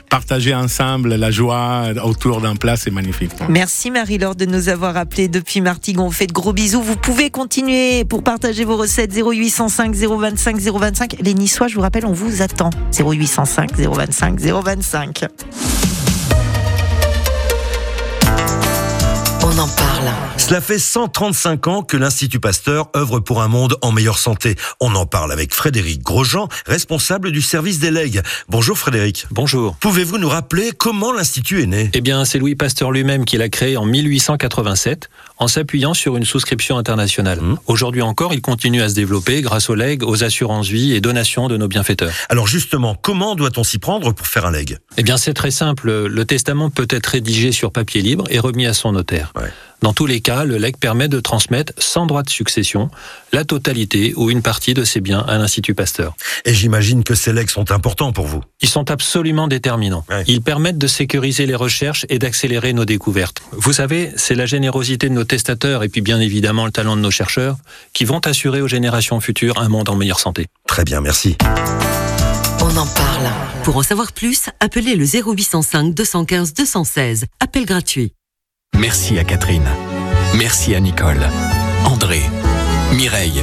[0.08, 3.32] partager ensemble la joie autour d'un plat, c'est magnifique.
[3.48, 5.98] Merci Marie-Laure de nous avoir appelé depuis Martigues.
[6.00, 6.82] On fait de gros bisous.
[6.82, 11.16] Vous pouvez continuer pour partager vos recettes 0805 025 025.
[11.20, 12.70] Les Niçois, je vous rappelle, on vous attend.
[12.92, 15.24] 0805 025 025.
[19.42, 19.94] On en parle.
[20.36, 24.56] Cela fait 135 ans que l'Institut Pasteur œuvre pour un monde en meilleure santé.
[24.80, 28.20] On en parle avec Frédéric Grosjean, responsable du service des legs.
[28.48, 29.26] Bonjour Frédéric.
[29.30, 29.76] Bonjour.
[29.76, 31.90] Pouvez-vous nous rappeler comment l'Institut est né?
[31.94, 36.24] Eh bien, c'est Louis Pasteur lui-même qui l'a créé en 1887 en s'appuyant sur une
[36.24, 37.40] souscription internationale.
[37.40, 37.58] Mmh.
[37.66, 41.48] Aujourd'hui encore, il continue à se développer grâce aux legs, aux assurances vie et donations
[41.48, 42.12] de nos bienfaiteurs.
[42.28, 44.78] Alors justement, comment doit-on s'y prendre pour faire un leg?
[44.96, 46.06] Eh bien, c'est très simple.
[46.06, 49.32] Le testament peut être rédigé sur papier libre et remis à son notaire.
[49.82, 52.88] Dans tous les cas, le legs permet de transmettre sans droit de succession
[53.32, 56.14] la totalité ou une partie de ses biens à l'Institut Pasteur.
[56.46, 58.42] Et j'imagine que ces legs sont importants pour vous.
[58.62, 60.06] Ils sont absolument déterminants.
[60.26, 63.42] Ils permettent de sécuriser les recherches et d'accélérer nos découvertes.
[63.52, 67.00] Vous savez, c'est la générosité de nos testateurs et puis bien évidemment le talent de
[67.00, 67.56] nos chercheurs
[67.92, 70.46] qui vont assurer aux générations futures un monde en meilleure santé.
[70.68, 71.36] Très bien, merci.
[72.60, 73.28] On en parle.
[73.64, 77.24] Pour en savoir plus, appelez le 0805 215 216.
[77.40, 78.12] Appel gratuit.
[78.78, 79.66] Merci à Catherine.
[80.36, 81.26] Merci à Nicole,
[81.84, 82.20] André,
[82.92, 83.42] Mireille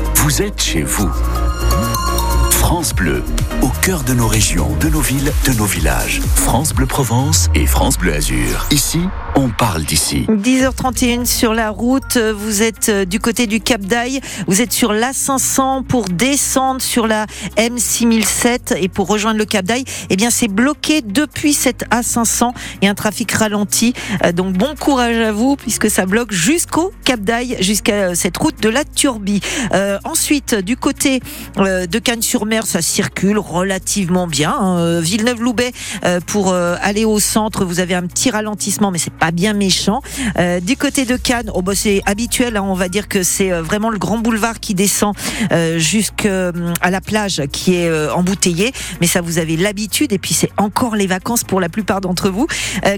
[0.15, 1.09] Vous êtes chez vous.
[2.51, 3.23] France Bleu,
[3.61, 6.21] au cœur de nos régions, de nos villes, de nos villages.
[6.35, 8.67] France Bleu Provence et France Bleu Azur.
[8.71, 9.01] Ici,
[9.35, 10.25] on parle d'ici.
[10.29, 14.93] 10h31 sur la route, vous êtes euh, du côté du Cap d'Aille, vous êtes sur
[14.93, 17.25] l'A500 pour descendre sur la
[17.57, 22.87] M6007 et pour rejoindre le Cap d'Aille, eh bien c'est bloqué depuis cette A500 et
[22.87, 23.93] un trafic ralenti.
[24.25, 28.37] Euh, donc bon courage à vous puisque ça bloque jusqu'au Cap d'Aille, jusqu'à euh, cette
[28.37, 29.41] route de la Turbie.
[30.03, 31.21] ensuite, du côté
[31.57, 34.53] de Cannes-sur-Mer, ça circule relativement bien.
[34.53, 34.99] Hein.
[34.99, 35.71] Villeneuve-Loubet
[36.25, 40.01] pour aller au centre, vous avez un petit ralentissement mais c'est pas bien méchant.
[40.39, 43.51] Euh, du côté de Cannes, oh bah c'est habituel, hein, on va dire que c'est
[43.51, 45.13] euh, vraiment le grand boulevard qui descend
[45.51, 46.51] euh, jusqu'à
[46.89, 50.95] la plage qui est euh, embouteillé, mais ça vous avez l'habitude et puis c'est encore
[50.95, 52.47] les vacances pour la plupart d'entre vous.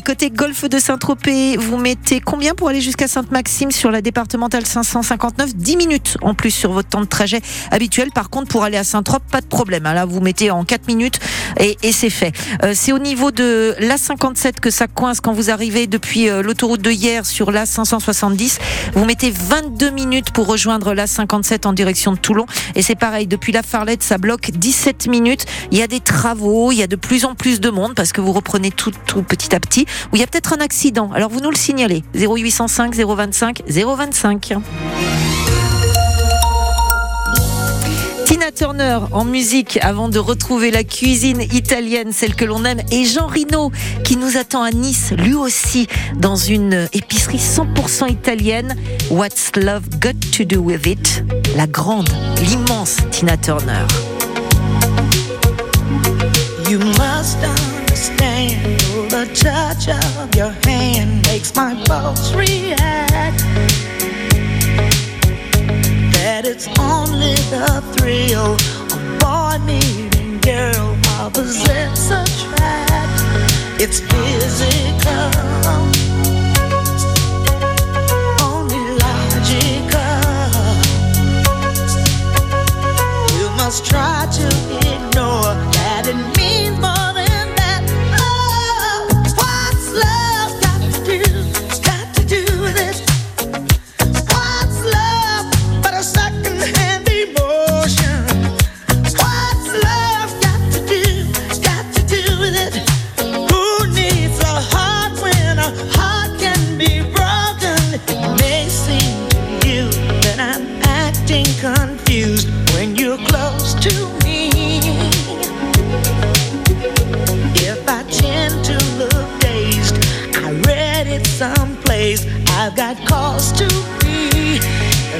[0.05, 5.55] côté golfe de Saint-Tropez, vous mettez combien pour aller jusqu'à Sainte-Maxime sur la départementale 559
[5.55, 8.11] 10 minutes en plus sur votre temps de trajet habituel.
[8.15, 9.85] Par contre, pour aller à Saint-Trope, pas de problème.
[9.85, 9.93] Hein.
[9.93, 11.19] Là, vous mettez en 4 minutes
[11.59, 12.31] et, et c'est fait.
[12.73, 16.81] c'est au niveau de la 57 que ça coince quand vous arrivez depuis depuis l'autoroute
[16.81, 18.59] de hier sur la 570.
[18.93, 22.45] Vous mettez 22 minutes pour rejoindre la 57 en direction de Toulon.
[22.75, 25.47] Et c'est pareil, depuis la Farlette, ça bloque 17 minutes.
[25.71, 28.11] Il y a des travaux, il y a de plus en plus de monde parce
[28.11, 29.87] que vous reprenez tout, tout petit à petit.
[30.11, 31.09] Ou il y a peut-être un accident.
[31.13, 32.03] Alors vous nous le signalez.
[32.13, 34.53] 0805 025 025.
[38.55, 43.27] Turner en musique avant de retrouver la cuisine italienne, celle que l'on aime, et Jean
[43.27, 43.71] Rino
[44.03, 48.75] qui nous attend à Nice, lui aussi, dans une épicerie 100% italienne.
[49.09, 51.23] What's Love Got to Do With It?
[51.55, 52.09] La grande,
[52.41, 53.85] l'immense Tina Turner.
[56.69, 63.72] You must understand the touch of your hand makes my pulse react.
[66.33, 68.55] That it's only the thrill
[68.95, 73.21] of boy meeting girl opposites attract.
[73.79, 75.29] It's physical,
[83.55, 84.82] must try to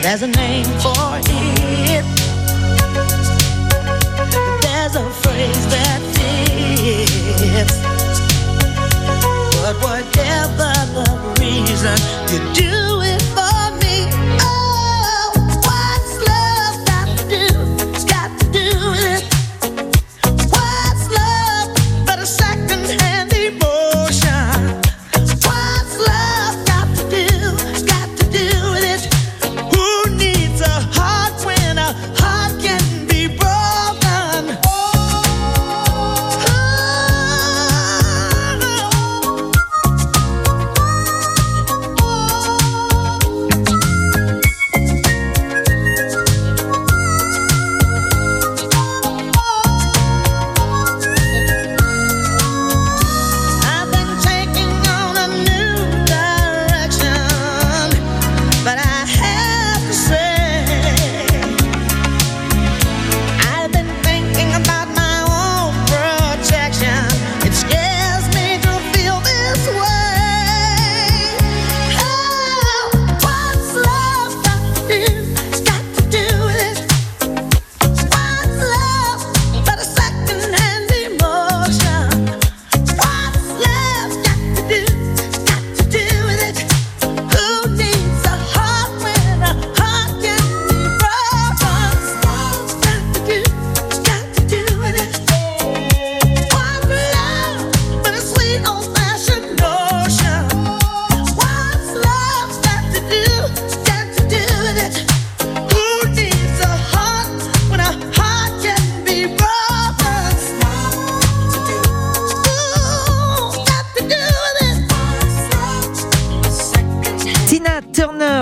[0.04, 2.23] There's a name for it.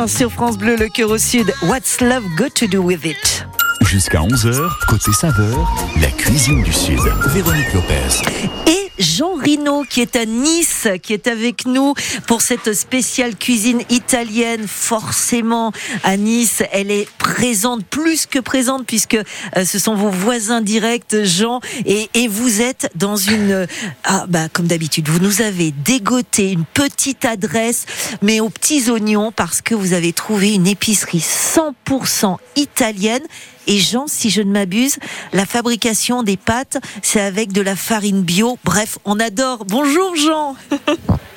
[0.07, 1.53] Sur France Bleu, le cœur au sud.
[1.63, 3.45] What's love got to do with it?
[3.81, 6.99] Jusqu'à 11h, côté saveur, la cuisine du Sud.
[7.27, 8.70] Véronique Lopez.
[9.01, 11.93] Jean Rino qui est à Nice, qui est avec nous
[12.27, 14.65] pour cette spéciale cuisine italienne.
[14.67, 15.71] Forcément,
[16.03, 21.23] à Nice, elle est présente, plus que présente, puisque euh, ce sont vos voisins directs,
[21.23, 23.67] Jean, et, vous êtes dans une...
[24.03, 27.85] Ah, bah, comme d'habitude, vous nous avez dégoté une petite adresse,
[28.21, 33.23] mais aux petits oignons, parce que vous avez trouvé une épicerie 100% italienne
[33.67, 34.97] et Jean, si je ne m'abuse,
[35.33, 38.57] la fabrication des pâtes, c'est avec de la farine bio.
[38.63, 39.65] Bref, on adore.
[39.65, 40.55] Bonjour Jean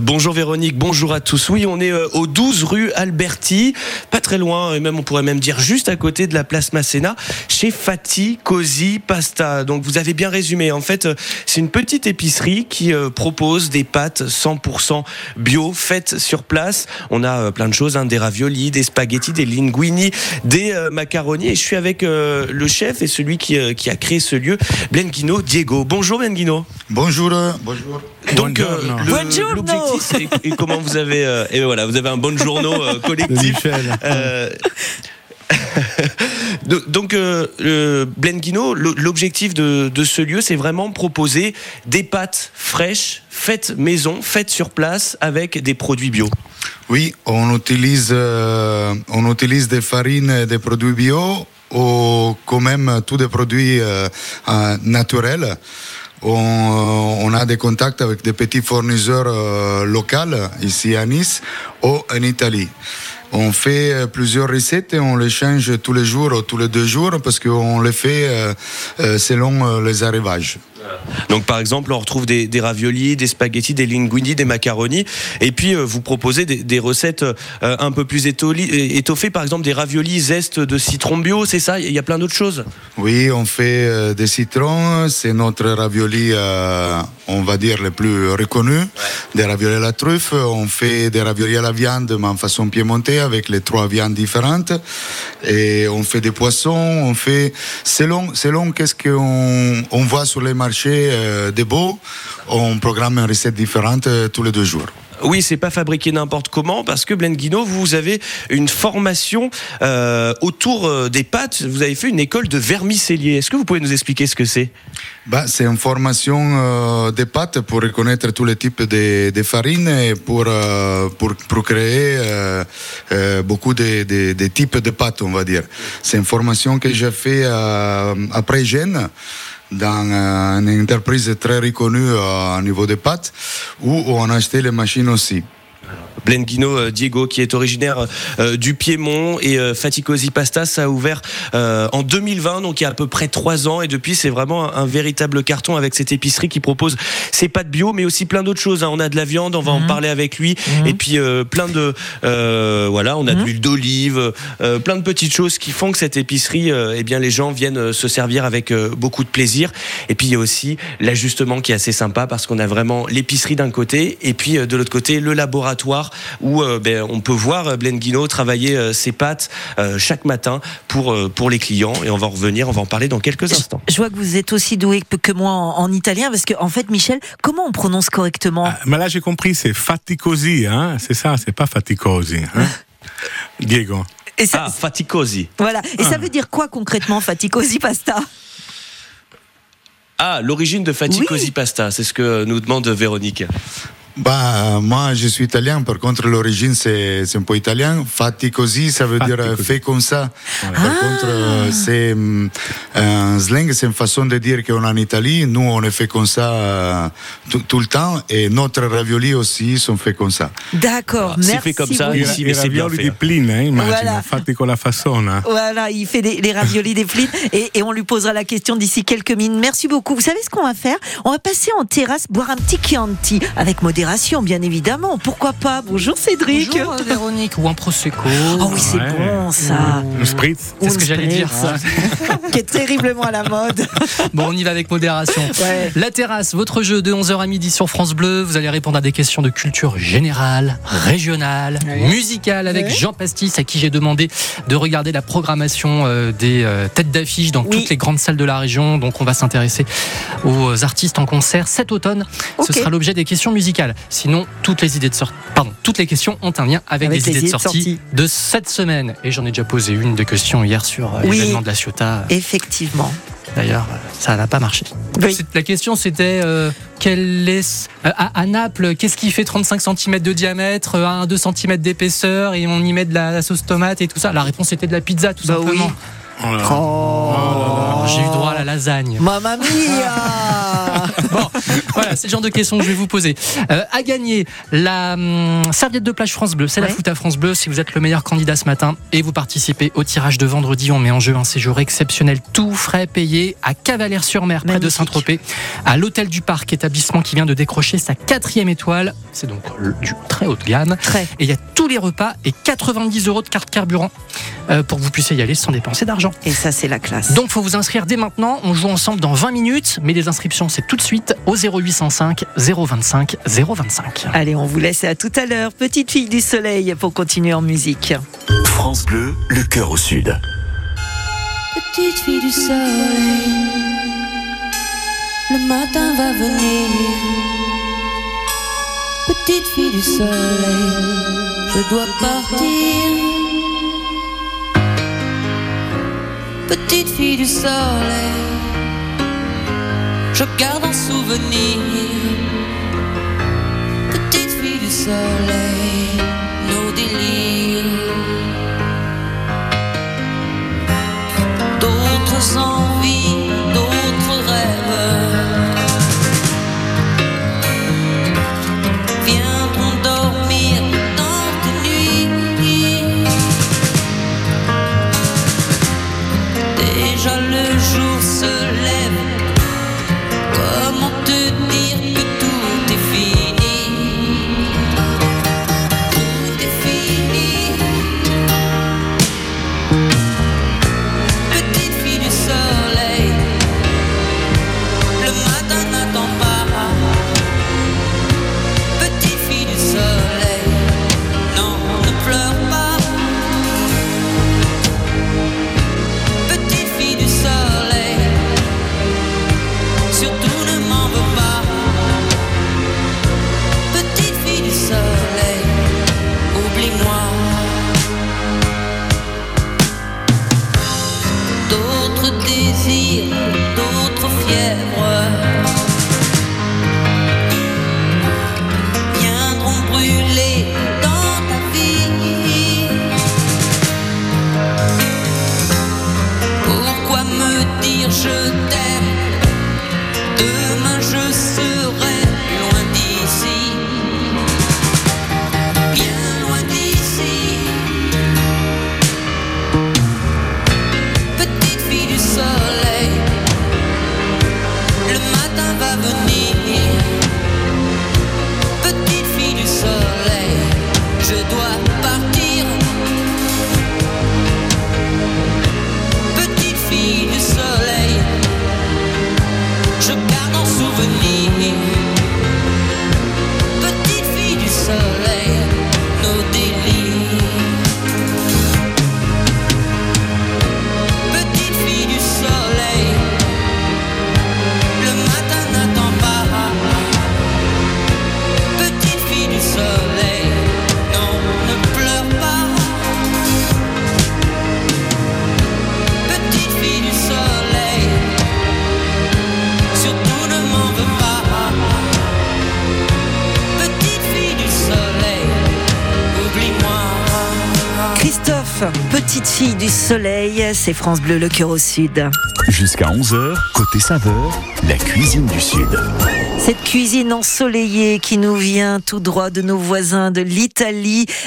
[0.00, 1.48] bonjour Véronique, bonjour à tous.
[1.48, 3.74] Oui, on est euh, au 12 rue Alberti,
[4.10, 6.72] pas très loin, et même on pourrait même dire juste à côté de la place
[6.72, 7.16] Masséna,
[7.48, 9.64] chez Fati Cosi Pasta.
[9.64, 10.72] Donc vous avez bien résumé.
[10.72, 11.14] En fait, euh,
[11.46, 15.04] c'est une petite épicerie qui propose des pâtes 100%
[15.36, 16.86] bio, faites sur place.
[17.10, 20.10] On a plein de choses, hein, des raviolis, des spaghettis, des linguini,
[20.44, 21.48] des macaronis.
[21.48, 24.58] Et je suis avec le chef et celui qui, qui a créé ce lieu,
[24.90, 25.84] Blenguino Diego.
[25.84, 26.64] Bonjour Blenguino.
[26.90, 27.30] Bonjour,
[27.64, 28.00] bonjour.
[28.34, 28.60] Donc,
[30.44, 33.66] et, comment vous avez et voilà, vous avez un bon journaux collectif.
[36.88, 41.54] Donc, euh, Blenguino, l'objectif de, ce lieu, c'est vraiment proposer
[41.86, 46.28] des pâtes fraîches, faites maison, faites sur place, avec des produits bio.
[46.88, 53.00] Oui, on utilise, euh, on utilise des farines et des produits bio, ou quand même
[53.06, 54.08] tous des produits euh,
[54.82, 55.56] naturels.
[56.22, 60.16] On, a des contacts avec des petits fournisseurs locaux
[60.62, 61.42] ici à Nice
[61.82, 62.68] ou en Italie.
[63.32, 66.68] On fait euh, plusieurs recettes et on les change tous les jours ou tous les
[66.68, 68.54] deux jours parce qu'on les fait euh,
[69.00, 70.58] euh, selon les arrivages.
[71.28, 75.04] Donc par exemple, on retrouve des, raviolis, des spaghettis, des linguini, des macaronis,
[75.40, 79.72] et puis euh, vous proposez des, recettes euh, un peu plus étoffées, par exemple des
[79.72, 81.80] raviolis zeste de citron bio, c'est ça?
[81.80, 82.64] Il y a plein d'autres choses.
[82.98, 86.32] Oui, on fait euh, des citrons, c'est notre ravioli,
[87.28, 88.78] on va dire, le plus reconnu,
[89.34, 92.68] des raviolis à la truffe, on fait des raviolis à la viande, mais en façon
[92.68, 94.72] piémontée, avec les trois viandes différentes,
[95.44, 97.52] et on fait des poissons, on fait,
[97.84, 101.98] selon, selon qu'est-ce qu'on on voit sur les marchés, euh, des beaux,
[102.48, 104.86] on programme une recette différente euh, tous les deux jours.
[105.22, 108.20] Oui, c'est pas fabriqué n'importe comment parce que Guino, vous avez
[108.50, 109.48] une formation
[109.80, 111.62] euh, autour des pâtes.
[111.62, 113.36] Vous avez fait une école de vermicellier.
[113.36, 114.68] Est-ce que vous pouvez nous expliquer ce que c'est?
[115.26, 120.44] Bah, C'est une formation des pâtes pour reconnaître tous les types de, farines et pour,
[121.18, 122.20] pour, pour, créer
[123.42, 125.62] beaucoup de, types de pâtes, on va dire.
[126.02, 127.46] C'est une formation que j'ai fait
[128.32, 129.08] après Gênes
[129.70, 133.32] dans euh, une entreprise très reconnue euh, au niveau des pâtes
[133.82, 135.42] où on a acheté les machines aussi.
[136.26, 138.06] Blenguino euh, Diego, qui est originaire
[138.38, 141.22] euh, du Piémont, et euh, Faticosi Pasta, ça a ouvert
[141.52, 144.74] en 2020, donc il y a à peu près trois ans, et depuis c'est vraiment
[144.74, 146.96] un, véritable carton avec cette épicerie qui propose
[147.32, 148.82] ses pâtes bio, mais aussi plein d'autres choses.
[148.82, 148.88] Hein.
[148.90, 149.86] On a de la viande, on va en mhm.
[149.86, 150.86] parler avec lui, mhm.
[150.86, 151.18] et puis
[151.50, 151.94] plein de
[152.88, 153.44] voilà, on a de mhm.
[153.44, 157.52] l'huile d'olive, plein de petites choses qui font que cette épicerie, eh bien les gens
[157.52, 159.72] viennent se servir avec beaucoup de plaisir.
[160.08, 163.06] Et puis il y a aussi l'ajustement qui est assez sympa parce qu'on a vraiment
[163.06, 165.75] l'épicerie d'un côté, et puis de l'autre côté le laboratoire
[166.40, 169.50] où euh, ben, on peut voir euh, Blenguino travailler euh, ses pâtes
[169.98, 171.94] chaque matin pour, pour les clients.
[172.04, 173.80] Et on va en revenir, on va en parler dans quelques instants.
[173.88, 176.90] Je vois que vous êtes aussi doué que moi en, italien, parce qu'en en fait,
[176.90, 181.36] Michel, comment on prononce correctement ah, Mais là, j'ai compris, c'est faticosi, hein c'est ça,
[181.36, 182.38] c'est pas faticosi.
[182.54, 182.66] Hein
[183.60, 184.04] Diego.
[184.38, 185.48] Et ça, ah, faticosi.
[185.58, 185.80] Voilà.
[185.98, 186.18] Et ça ah.
[186.18, 188.16] veut dire quoi concrètement, faticosi pasta?
[190.18, 193.44] Ah, l'origine de faticosi pasta, c'est ce que nous demande Véronique.
[194.16, 195.82] Bah, moi, je suis italien.
[195.82, 198.02] Par contre, l'origine, c'est, un peu italien.
[198.08, 200.30] Fatti così, ça veut dire fait comme ça.
[200.62, 202.48] Par contre, euh, c'est mm,
[202.94, 205.46] un slang, c'est une façon de dire qu'on est en Italie.
[205.46, 207.08] Nous, on est fait comme ça euh,
[207.68, 208.22] tout, le temps.
[208.30, 210.50] Et notre ravioli aussi sont faits comme ça.
[210.72, 211.52] D'accord, merci.
[211.52, 212.96] C'est fait comme ça ici, mais c'est bien fait.
[212.96, 213.92] des plines, hein, imagine.
[213.92, 214.22] Voilà.
[214.22, 215.24] Fatti con la façon.
[215.44, 217.28] Voilà, il fait des, les raviolis des plines.
[217.52, 219.58] Et, et on lui posera la question d'ici quelques minutes.
[219.60, 220.14] Merci beaucoup.
[220.14, 220.96] Vous savez ce qu'on va faire?
[221.26, 224.05] On va passer en terrasse, boire un petit Chianti avec modération
[224.42, 225.18] bien évidemment.
[225.18, 225.82] Pourquoi pas?
[225.82, 226.70] Bonjour Cédric.
[226.70, 227.58] Bonjour euh, Véronique.
[227.58, 228.20] Ou un prosecco.
[228.60, 230.02] Oh oui, c'est bon ça.
[230.20, 230.74] Un spritz.
[230.80, 231.50] C'est ce que j'allais dire.
[232.52, 233.86] Qui est terriblement à la mode.
[234.34, 235.40] Bon, on y va avec modération.
[235.94, 238.42] La terrasse, votre jeu de 11h à midi sur France Bleu.
[238.42, 241.78] Vous allez répondre à des questions de culture générale, régionale,
[242.08, 244.28] musicale avec Jean Pastis à qui j'ai demandé
[244.68, 248.44] de regarder la programmation euh, des euh, têtes d'affiche dans toutes les grandes salles de
[248.44, 248.98] la région.
[248.98, 249.86] Donc on va s'intéresser
[250.44, 252.26] aux artistes en concert cet automne.
[252.64, 253.94] Ce sera l'objet des questions musicales.
[254.08, 257.28] Sinon, toutes les idées de sortie, pardon, toutes les questions ont un lien avec, les,
[257.28, 259.14] idées, de sortie, de cette semaine.
[259.24, 262.24] Et j'en ai déjà posé une de questions hier sur euh, l'événement de la Ciotat.
[262.30, 263.12] Effectivement.
[263.54, 263.86] D'ailleurs,
[264.18, 264.84] ça n'a pas marché.
[265.54, 266.70] La question c'était euh,
[267.04, 267.62] est euh,
[268.04, 272.92] à, Naples, qu'est-ce qui fait 35 cm de diamètre, 1-2 cm d'épaisseur et on y
[272.92, 274.32] met de la, sauce tomate et tout ça?
[274.32, 275.90] La réponse était de la pizza tout bah simplement.
[276.44, 277.85] Oh, oh.
[278.06, 279.18] J'ai eu droit à la lasagne.
[279.20, 279.66] Mamma mia
[281.32, 281.48] Bon,
[281.94, 283.34] voilà, c'est le genre de questions que je vais vous poser.
[283.70, 287.36] Euh, à gagner la hum, serviette de plage France Bleu, c'est la foot à France
[287.36, 287.54] Bleu.
[287.54, 290.92] Si vous êtes le meilleur candidat ce matin et vous participez au tirage de vendredi,
[290.92, 295.40] on met en jeu un séjour exceptionnel, tout frais payé à Cavalère-sur-Mer, près de Saint-Tropez,
[295.84, 299.14] à l'hôtel du Parc, établissement qui vient de décrocher sa quatrième étoile.
[299.32, 299.62] C'est donc
[300.00, 300.96] du très haut de gamme.
[301.02, 301.22] Très.
[301.38, 304.10] Et il y a tous les repas et 90 euros de carte carburant
[304.70, 306.32] euh, pour que vous puissiez y aller sans dépenser d'argent.
[306.44, 307.32] Et ça, c'est la classe.
[307.32, 308.60] Donc, faut vous inscrire dès maintenant.
[308.64, 312.44] On joue ensemble dans 20 minutes, mais les inscriptions, c'est tout de suite au 0805
[312.56, 314.26] 025 025.
[314.34, 315.72] Allez, on vous laisse à tout à l'heure.
[315.72, 318.12] Petite fille du soleil pour continuer en musique.
[318.66, 320.38] France Bleu, le cœur au sud.
[321.74, 323.70] Petite fille du soleil,
[325.50, 326.88] le matin va venir
[329.26, 330.30] Petite fille du soleil,
[331.74, 333.55] je dois partir.
[336.68, 338.42] Petite fille du soleil,
[340.34, 341.78] je garde un souvenir.
[344.10, 346.20] Petite fille du soleil,
[346.68, 347.84] nos délires.
[351.80, 353.35] D'autres envies,
[499.74, 502.30] du soleil, c'est France Bleu, le cœur au sud.
[502.68, 505.88] Jusqu'à 11h, côté saveur, la cuisine du Sud.
[506.58, 510.40] Cette cuisine ensoleillée qui nous vient tout droit de nos voisins de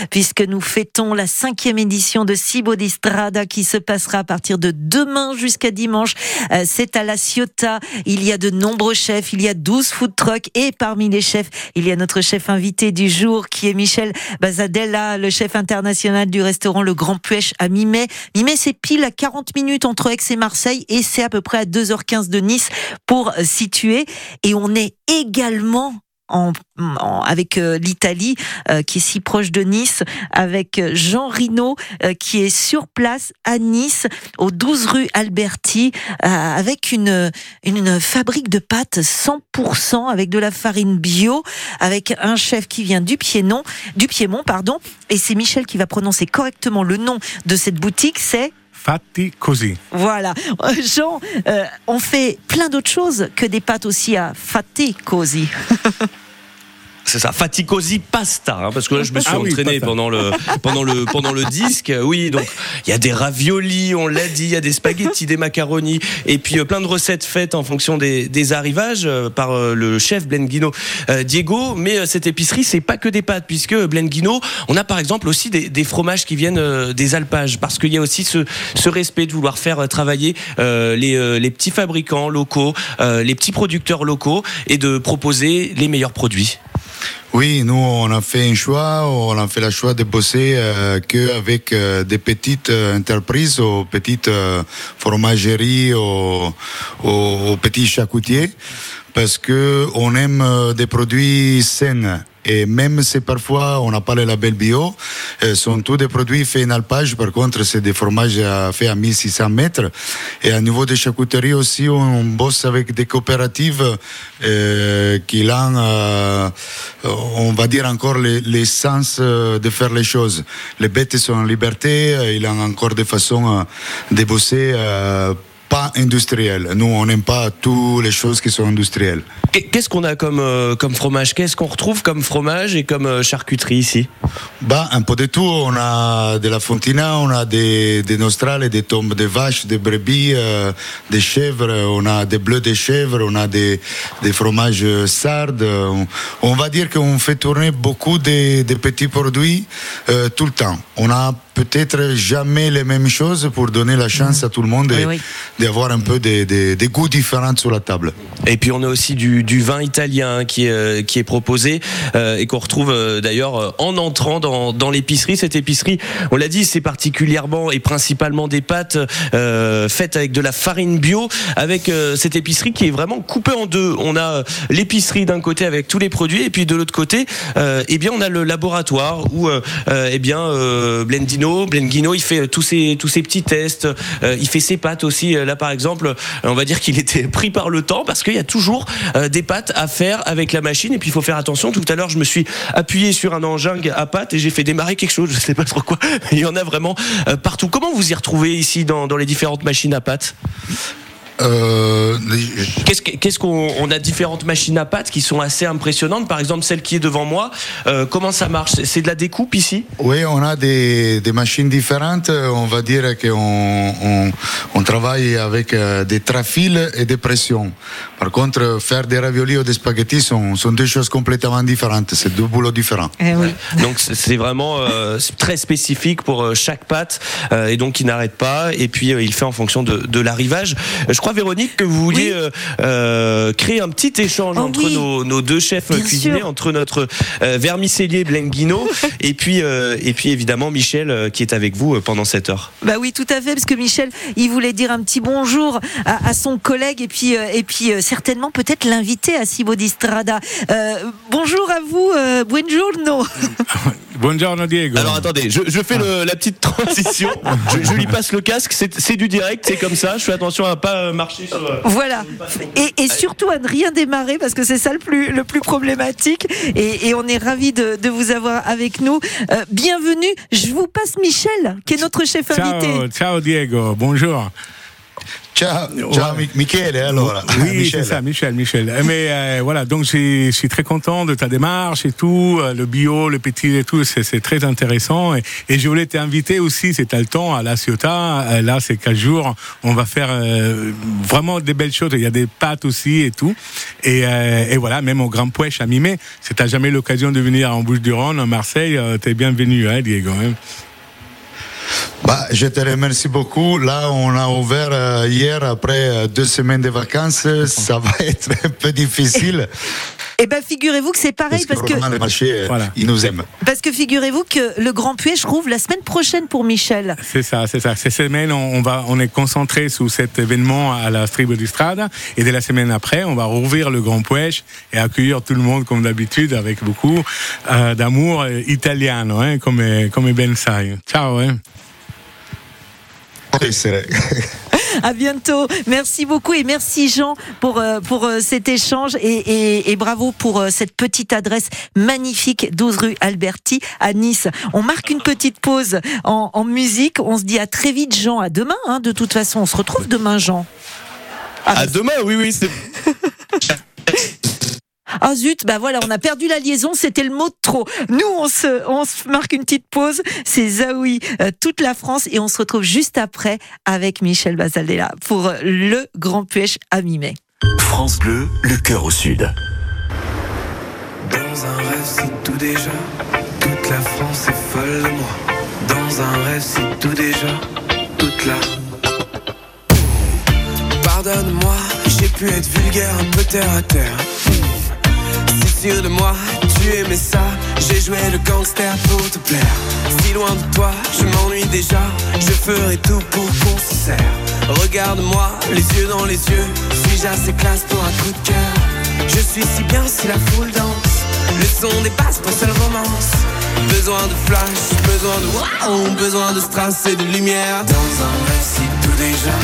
[0.09, 4.57] puisque nous fêtons la cinquième édition de Cibo di Strada qui se passera à partir
[4.57, 6.13] de demain jusqu'à dimanche.
[6.51, 7.79] Euh, C'est à La Ciotat.
[8.05, 11.21] Il y a de nombreux chefs, il y a 12 food trucks et parmi les
[11.21, 15.55] chefs, il y a notre chef invité du jour qui est Michel Bazadella, le chef
[15.55, 18.07] international du restaurant Le Grand Puech à Mimet.
[18.35, 21.59] Mimet, c'est pile à 40 minutes entre Aix et Marseille et c'est à peu près
[21.59, 22.69] à 2h15 de Nice
[23.05, 24.05] pour situer.
[24.43, 25.93] Et on est également
[26.29, 28.35] avec euh, l'Italie
[28.69, 33.33] euh, qui est si proche de Nice, avec Jean Rino euh, qui est sur place
[33.43, 34.07] à Nice,
[34.37, 35.91] au 12 rue Alberti,
[36.23, 37.31] euh, avec une,
[37.63, 41.43] une fabrique de pâtes 100% avec de la farine bio,
[41.79, 43.63] avec un chef qui vient du Piémont,
[43.95, 48.19] du Piémont pardon, et c'est Michel qui va prononcer correctement le nom de cette boutique,
[48.19, 48.51] c'est
[48.81, 49.75] Fatti così.
[49.91, 50.33] voilà.
[50.63, 55.47] Euh, Jean, euh, on fait plein d'autres choses que des pâtes aussi à fatti così.
[57.09, 60.29] C'est ça, faticosi pasta, hein, parce que là je me suis Ah entraîné pendant le
[60.61, 61.91] pendant le pendant le disque.
[62.03, 62.45] Oui, donc
[62.85, 65.99] il y a des raviolis, on l'a dit, il y a des spaghettis, des macaronis,
[66.27, 69.73] et puis euh, plein de recettes faites en fonction des, des arrivages euh, par euh,
[69.73, 70.71] le chef Blenguino
[71.09, 71.73] euh, Diego.
[71.73, 75.49] Mais cette épicerie, c'est pas que des pâtes, puisque Blenguino, on a par exemple aussi
[75.49, 78.45] des, des fromages qui viennent des alpages, parce qu'il y a aussi ce,
[78.75, 83.33] ce respect de vouloir faire travailler euh, les, euh, les petits fabricants locaux, euh, les
[83.33, 86.59] petits producteurs locaux, et de proposer les meilleurs produits.
[87.33, 90.99] Oui, nous, on a fait un choix, on a fait le choix de bosser euh,
[90.99, 94.63] qu'avec euh, des petites euh, entreprises, ou petites euh,
[94.97, 96.51] fromageries, ou
[97.61, 98.49] petits charcutiers,
[99.13, 102.23] parce que on aime euh, des produits sains.
[102.45, 104.95] Et même si parfois on n'a pas le label bio,
[105.43, 107.15] euh, sont tous des produits faits en alpage.
[107.15, 109.91] Par contre, c'est des fromages euh, faits à 1600 mètres.
[110.43, 113.97] Et à niveau de charcuterie aussi, on bosse avec des coopératives
[114.43, 116.49] euh, qui ont euh,
[117.03, 120.43] on va dire encore l'essence de faire les choses.
[120.79, 123.65] Les bêtes sont en liberté, il a encore des façons
[124.11, 124.73] de bosser
[125.69, 126.69] pas industriel.
[126.75, 129.21] Nous, on n'aime pas toutes les choses qui sont industrielles.
[129.51, 131.33] Qu'est-ce qu'on a comme, euh, comme fromage?
[131.35, 134.07] Qu'est-ce qu'on retrouve comme fromage et comme euh, charcuterie ici?
[134.61, 135.41] Bah, Un peu de tout.
[135.41, 139.77] On a de la fontina, on a des, des nostrales, des tombes de vaches, des
[139.77, 140.73] brebis, euh,
[141.11, 143.79] des chèvres, on a des bleus de chèvres, on a des,
[144.23, 145.65] des fromages sardes.
[146.41, 149.65] On, va dire qu'on fait tourner beaucoup de, de petits produits
[150.35, 150.77] tout le temps.
[150.97, 154.93] On a peut-être jamais les mêmes choses pour donner la chance à tout le monde
[155.59, 158.13] d'avoir un peu des, des, goûts différents sur la table.
[158.47, 161.81] Et puis on a aussi du, du vin italien qui est, euh, qui est proposé
[162.15, 165.35] euh, et qu'on retrouve euh, d'ailleurs en entrant dans, dans l'épicerie.
[165.35, 165.97] Cette épicerie,
[166.31, 168.97] on l'a dit, c'est particulièrement et principalement des pâtes
[169.33, 173.95] faites avec de la farine bio, avec cette épicerie qui est vraiment coupée en deux.
[173.99, 177.25] On a l'épicerie d'un côté avec tous les produits et puis de l'autre côté,
[177.57, 179.49] eh bien on a le laboratoire où
[179.89, 180.47] eh bien
[181.05, 182.13] Blendino Blendino.
[182.13, 183.87] il fait tous ses, petits tests.
[184.23, 185.33] Euh, il fait ses pâtes aussi.
[185.33, 188.39] Là, par exemple, on va dire qu'il était pris par le temps parce qu'il y
[188.39, 188.85] a toujours
[189.15, 190.93] euh, des pâtes à faire avec la machine.
[190.93, 191.71] Et puis, il faut faire attention.
[191.71, 194.63] Tout à l'heure, je me suis appuyé sur un engin à pâtes et j'ai fait
[194.63, 195.29] démarrer quelque chose.
[195.29, 195.97] Je ne sais pas trop quoi.
[196.31, 196.95] Il y en a vraiment
[197.27, 197.69] euh, partout.
[197.69, 200.35] Comment vous y retrouvez ici dans, dans les différentes machines à pâtes
[201.41, 202.17] euh,
[202.85, 206.27] Qu'est-ce qu'on on a différentes machines à pâte qui sont assez impressionnantes.
[206.27, 207.51] Par exemple, celle qui est devant moi.
[207.87, 208.73] Euh, comment ça marche?
[208.83, 209.85] C'est de la découpe ici?
[209.99, 212.29] Oui, on a des, des, machines différentes.
[212.29, 213.29] On va dire qu'on
[214.01, 214.31] on,
[214.75, 217.71] on, travaille avec euh, des trafils et des pressions.
[218.19, 222.13] Par contre, faire des raviolis ou des spaghettis sont, sont deux choses complètement différentes.
[222.13, 223.11] C'est deux boulots différents.
[223.19, 223.53] Eh oui.
[223.81, 227.19] Donc c'est vraiment euh, très spécifique pour chaque pâte
[227.67, 228.73] et donc il n'arrête pas.
[228.73, 230.75] Et puis il fait en fonction de, de l'arrivage.
[231.07, 232.49] Je crois Véronique, que vous vouliez euh,
[232.81, 237.07] euh, créer un petit échange oh entre nos, deux chefs cuisiniers, entre notre
[237.41, 238.87] euh, vermicellier Blenguino
[239.21, 242.71] et puis et puis évidemment Michel qui est avec vous pendant cette heure.
[242.83, 246.33] Bah oui, tout à fait, parce que Michel, il voulait dire un petit bonjour à,
[246.33, 250.39] son collègue et puis et puis certainement peut-être l'inviter à Cibo Strada.
[251.31, 252.11] bonjour à vous,
[252.47, 253.25] buongiorno.
[254.19, 254.97] Buongiorno Diego.
[254.97, 257.29] Alors attendez, je, fais la petite transition.
[257.71, 260.17] je, lui passe le casque, c'est du direct, c'est comme ça.
[260.17, 261.63] Je fais attention à pas marcher sur.
[261.63, 262.23] Euh, voilà.
[262.97, 266.47] et, surtout à ne rien démarrer parce que c'est ça le plus, le plus problématique.
[266.75, 269.19] Et, on est ravis de, vous avoir avec nous.
[269.51, 270.33] Euh, bienvenue.
[270.51, 273.09] Je vous passe Michel, qui est notre chef invité.
[273.09, 274.49] Ciao Diego, bonjour.
[275.59, 277.43] Ciao, ciao Michele, alors.
[277.59, 278.95] Oui, c'est ça, Michel, Michel.
[278.97, 282.73] Eh, mais euh, voilà, donc je suis très content de ta démarche et tout, euh,
[282.73, 285.35] le bio, le petit et tout, c'est très intéressant.
[285.35, 288.39] Et, je voulais t'inviter aussi, c'est le temps, à La Ciotat.
[288.39, 289.53] Euh, là, c'est quatre jours,
[289.83, 290.29] on va faire
[291.23, 292.11] vraiment des belles choses.
[292.13, 293.53] Il y a des pâtes aussi et tout.
[294.05, 296.19] Et, et voilà, même au Grand Pouèche à Mimé.
[296.39, 300.31] Si t'as jamais l'occasion de venir en Bouches-du-Rhône, à Marseille, t'es bienvenu, hein, Diego.
[300.31, 300.53] Hein.
[302.23, 303.77] Bah, je te remercie beaucoup.
[303.77, 307.47] Là, on a ouvert euh, hier après euh, deux semaines de vacances.
[307.65, 309.67] Ça va être un peu difficile.
[310.41, 313.43] Eh ben, figurez-vous que c'est pareil parce, que, le marché, euh, il nous aime.
[313.65, 317.17] Parce que figurez-vous que le Grand Puech rouvre la semaine prochaine pour Michel.
[317.21, 317.93] C'est ça, c'est ça.
[317.97, 322.07] Cette semaine, on va, on est concentré sur cet événement à la Stribo du Strada,
[322.37, 324.63] et dès la semaine après, on va rouvrir le Grand Puech
[324.93, 327.21] et accueillir tout le monde comme d'habitude avec beaucoup
[327.97, 330.97] d'amour italien, hein, comme comme Ben sai.
[331.05, 331.39] Ciao.
[331.39, 331.57] Hein.
[335.03, 335.67] À bientôt.
[335.87, 340.69] Merci beaucoup et merci Jean pour, euh, pour euh, cet échange et, bravo pour euh,
[340.71, 344.47] cette petite adresse magnifique 12 rue Alberti à Nice.
[344.73, 347.19] On marque une petite pause en, musique.
[347.19, 348.75] On se dit à très vite Jean, à demain.
[348.87, 348.99] Hein.
[348.99, 350.65] De toute façon, on se retrouve demain Jean.
[351.65, 352.55] À, demain, oui, oui.
[355.21, 357.85] Ah zut, bah voilà, on a perdu la liaison, c'était le mot de trop.
[358.09, 362.27] Nous, on se, on se marque une petite pause, c'est Zaoui, euh, toute la France,
[362.31, 367.33] et on se retrouve juste après avec Michel Basaldella pour le Grand Pêche à mi-mai.
[367.79, 369.51] France Bleu, le cœur au sud.
[371.31, 372.91] Dans un rêve, c'est tout déjà,
[373.59, 375.29] toute la France est folle de moi.
[375.87, 377.59] Dans un rêve, c'est tout déjà,
[378.17, 378.55] toute la...
[381.03, 381.75] Pardonne-moi,
[382.07, 384.17] j'ai pu être vulgaire, un peu terre à terre
[385.79, 387.39] sûr de moi, tu aimais ça.
[387.87, 389.75] J'ai joué le gangster pour te plaire.
[390.21, 392.01] Si loin de toi, je m'ennuie déjà.
[392.39, 394.33] Je ferai tout pour qu'on se serre.
[394.81, 396.67] Regarde-moi, les yeux dans les yeux.
[397.03, 398.71] Suis-je assez classe pour un coup de cœur?
[399.27, 401.15] Je suis si bien si la foule danse.
[401.59, 403.31] Le son dépasse ton seule romance.
[403.89, 407.85] Besoin de flash, besoin de wow, besoin de strass et de lumière.
[407.85, 409.55] Dans un récit tout déjà,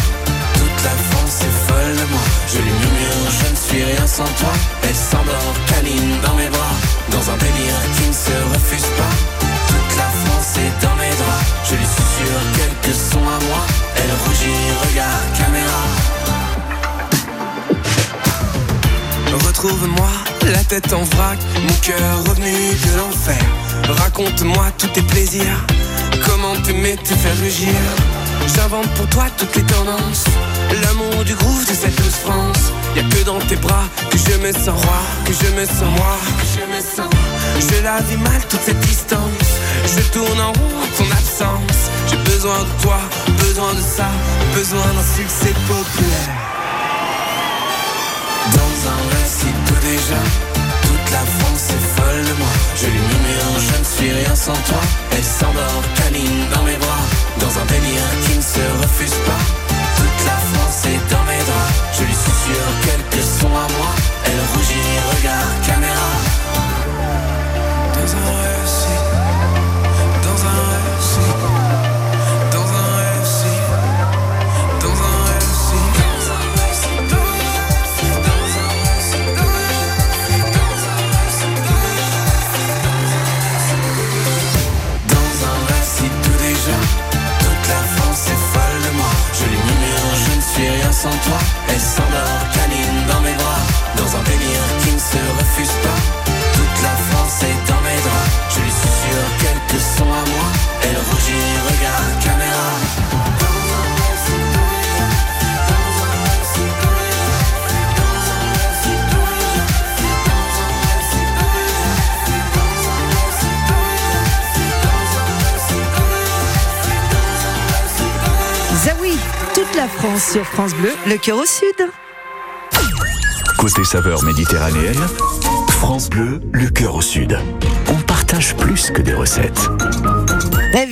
[0.53, 4.53] toute la France est Trouve-moi, Je lui murmure, je ne suis rien sans toi
[4.83, 6.75] Elle s'endort, câline dans mes bras
[7.11, 9.15] Dans un délire qui ne se refuse pas
[9.67, 13.61] Toute la France est dans mes doigts Je lui susurre quelques sons à moi
[13.97, 15.83] Elle rougit, regarde caméra
[19.47, 20.09] Retrouve-moi,
[20.53, 23.43] la tête en vrac, mon cœur revenu de l'enfer.
[23.89, 25.65] Raconte-moi tous tes plaisirs,
[26.25, 27.73] comment t'aimer te faire rugir.
[28.55, 30.25] J'invente pour toi toutes les tendances,
[30.83, 32.71] l'amour du groove de cette douce France.
[32.95, 36.17] Y'a que dans tes bras que je me sens roi, que je me sens moi,
[36.39, 37.13] que je me sens.
[37.59, 39.49] Je la vis mal toute cette distance,
[39.85, 41.79] je tourne en rond en ton absence.
[42.09, 42.99] J'ai besoin de toi,
[43.39, 44.07] besoin de ça,
[44.53, 46.35] besoin d'un succès populaire.
[48.53, 50.21] Dans un récit tout déjà,
[51.05, 52.53] toute la France est folle de moi.
[52.75, 54.81] Je lui murmure, je ne suis rien sans toi.
[55.11, 57.05] Elle s'endort, câline dans mes bras,
[57.39, 59.43] dans un délire qui ne se refuse pas.
[59.97, 63.23] Toute la France est dans mes draps, je lui susurre quelques
[120.55, 121.75] France Bleu, le cœur au sud.
[123.57, 125.05] Côté saveur méditerranéenne,
[125.69, 127.37] France Bleu, le cœur au sud.
[127.89, 129.69] On partage plus que des recettes.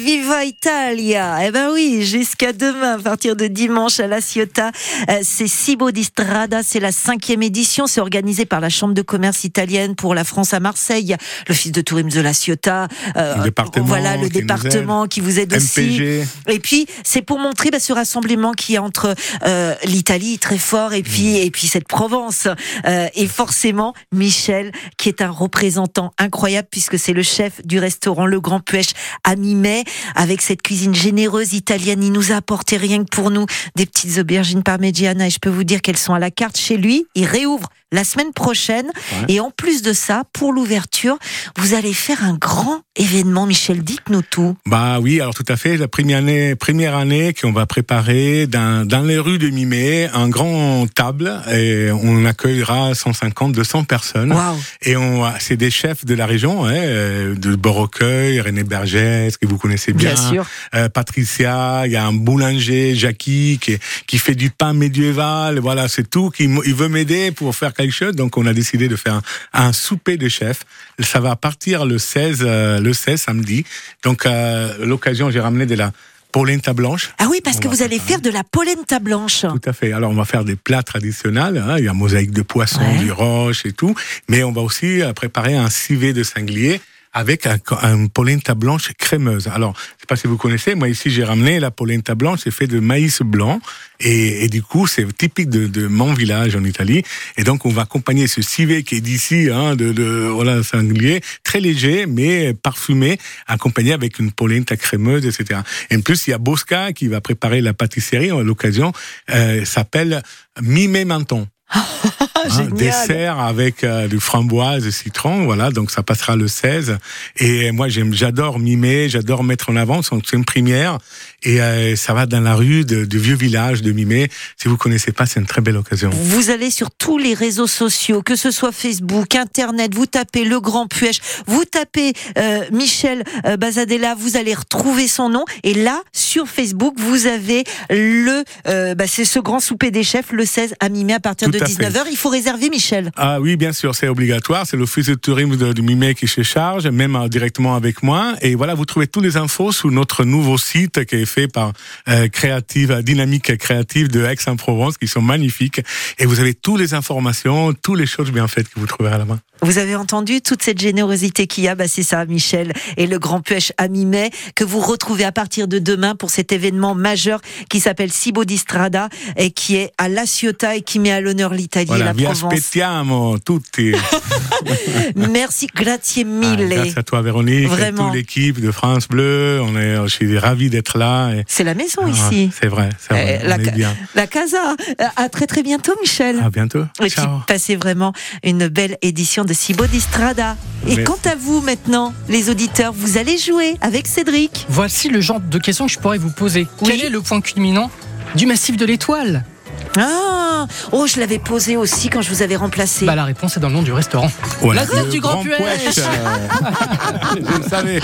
[0.04, 1.47] Viva Italia.
[1.47, 4.72] Eh ben oui, jusqu'à demain, à partir de dimanche à La Ciotat,
[5.10, 9.01] euh, c'est Cibo di Strada, c'est la cinquième édition, c'est organisé par la Chambre de
[9.01, 11.16] commerce italienne pour la France à Marseille,
[11.47, 15.39] l'Office de tourisme de La Ciotat, euh, Le département voilà le qui département qui vous
[15.39, 16.01] aide aussi.
[16.49, 20.91] Et puis c'est pour montrer bah, ce rassemblement qui est entre euh, l'Italie très fort
[20.91, 22.47] et puis et puis cette Provence.
[22.86, 28.26] Euh, et forcément Michel qui est un représentant incroyable puisque c'est le chef du restaurant
[28.26, 28.93] Le Grand Puech
[29.24, 29.86] à mi-mai
[30.16, 32.04] avec cette cuisine généreuse italienne.
[32.04, 35.50] Il nous a apporté rien que pour nous des petites aubergines parmigiana et je peux
[35.50, 37.06] vous dire qu'elles sont à la carte chez lui.
[37.16, 38.91] Il réouvre la semaine prochaine
[39.30, 41.18] et en plus de ça, pour l'ouverture,
[41.58, 43.46] vous allez faire un grand événement.
[43.46, 44.56] Michel, dites-nous tout.
[44.66, 45.78] Bah oui, alors tout à fait.
[45.78, 50.28] La première année, première année qu'on va préparer dans, dans les rues de Mimé, un
[50.28, 54.34] grand table et on accueillera 150, 200 personnes.
[54.34, 54.58] Waouh.
[54.82, 59.46] Et on, c'est des chefs de la région, hein, euh, de Borrecueil, René Bergès, que
[59.46, 60.14] vous connaissez bien.
[60.14, 60.46] Bien sûr.
[60.74, 63.78] Euh, Patricia, il y a un boulanger, Jackie, qui,
[64.08, 65.60] qui fait du pain médiéval.
[65.60, 66.32] Voilà, c'est tout.
[66.32, 67.83] Qui, il veut m'aider pour faire quelque
[68.16, 69.22] Donc, on a décidé de faire un,
[69.68, 70.62] un souper de chefs.
[71.00, 73.66] Ça va partir le 16, euh, le 16 samedi.
[74.04, 75.92] Donc, euh, l'occasion, j'ai ramené de la
[76.32, 77.12] polenta blanche.
[77.20, 79.42] Ah oui, parce On que vous allez faire de la polenta blanche.
[79.42, 79.92] Tout à fait.
[79.94, 81.58] Alors, on va faire des plats traditionnels.
[81.58, 81.76] hein.
[81.78, 82.98] Il y a mosaïque de poisson, Ouais.
[82.98, 83.94] du roche et tout.
[84.30, 86.82] Mais on va aussi euh, préparer un civet de sanglier
[87.14, 89.47] avec un, un polenta blanche crémeuse.
[89.47, 92.51] Alors, je sais pas si vous connaissez, moi ici j'ai ramené la polenta blanche, c'est
[92.51, 93.61] fait de maïs blanc
[93.99, 97.03] et, et du coup c'est typique de, de mon village en Italie.
[97.38, 101.22] Et donc on va accompagner ce civet qui est d'ici, hein, de, de voilà sanglier,
[101.43, 105.61] très léger mais parfumé, accompagné avec une polenta crémeuse, etc.
[105.91, 108.91] Et en plus il y a Bosca qui va préparer la pâtisserie à l'occasion,
[109.30, 110.24] euh, s'appelle
[110.61, 111.47] Mimé Menton.
[112.36, 116.98] Hein, dessert avec euh, du framboise et citron, voilà, donc ça passera le 16.
[117.38, 120.98] Et moi, j'aime, j'adore mimer, j'adore mettre en avant, c'est une première,
[121.44, 124.30] et euh, ça va dans la rue du vieux village de Mimé.
[124.58, 126.10] Si vous connaissez pas, c'est une très belle occasion.
[126.12, 130.60] Vous allez sur tous les réseaux sociaux, que ce soit Facebook, Internet, vous tapez Le
[130.60, 135.46] Grand Puech, vous tapez euh, Michel euh, Bazadella, vous allez retrouver son nom.
[135.64, 140.32] Et là, sur Facebook, vous avez le, euh, bah, c'est ce grand souper des chefs
[140.32, 141.74] le 16 à mi-mai à partir Tout de à fait.
[141.74, 142.06] 19h.
[142.10, 143.12] Il faut réserver, Michel.
[143.16, 144.66] Ah oui, bien sûr, c'est obligatoire.
[144.66, 148.34] C'est l'office de tourisme de, de Mimé qui se charge, même euh, directement avec moi.
[148.41, 151.74] Et voilà, vous trouvez toutes les infos sur notre nouveau site qui est par
[152.08, 152.28] euh,
[153.02, 155.82] Dynamique Créative de Aix-en-Provence, qui sont magnifiques.
[156.20, 159.18] Et vous avez toutes les informations, toutes les choses bien faites que vous trouverez à
[159.18, 159.40] la main.
[159.64, 163.18] Vous avez entendu toute cette générosité qu'il y a, bah c'est ça, Michel, et le
[163.18, 167.39] Grand Puech à mi-mai, que vous retrouvez à partir de demain pour cet événement majeur
[167.70, 171.22] qui s'appelle Cibo di Strada et qui est à La Ciotat et qui met à
[171.22, 172.53] l'honneur l'Italie et Voilà, la vi Provence.
[172.53, 173.93] aspettiamo tutti.
[175.16, 176.68] Merci, grazie mille.
[176.72, 178.03] Ah, grâce à toi, Véronique, Vraiment.
[178.03, 179.59] et toute l'équipe de France Bleu.
[179.61, 181.32] On est, je suis ravi d'être là.
[181.34, 182.51] et- C'est la maison Ah, ici.
[182.59, 183.39] C'est vrai, c'est vrai.
[183.43, 183.95] Euh, la, ca- bien.
[184.16, 184.76] la casa.
[185.16, 186.39] À très très bientôt, Michel.
[186.43, 186.84] À bientôt.
[186.99, 187.39] Et puis Ciao.
[187.47, 190.58] passez vraiment une belle édition de de Cibo d'Istrada.
[190.88, 194.66] Et quant à vous maintenant, les auditeurs, vous allez jouer avec Cédric.
[194.68, 196.68] Voici le genre de questions que je pourrais vous poser.
[196.84, 197.91] Quel est le point culminant
[198.36, 199.45] du massif de l'étoile
[199.95, 203.06] Ah Oh, je l'avais posé aussi quand je vous avais remplacé.
[203.06, 204.32] Bah la réponse est dans le nom du restaurant.
[204.62, 205.93] Voilà, la le du Grand, Grand Puech.
[205.93, 207.99] Je le savais.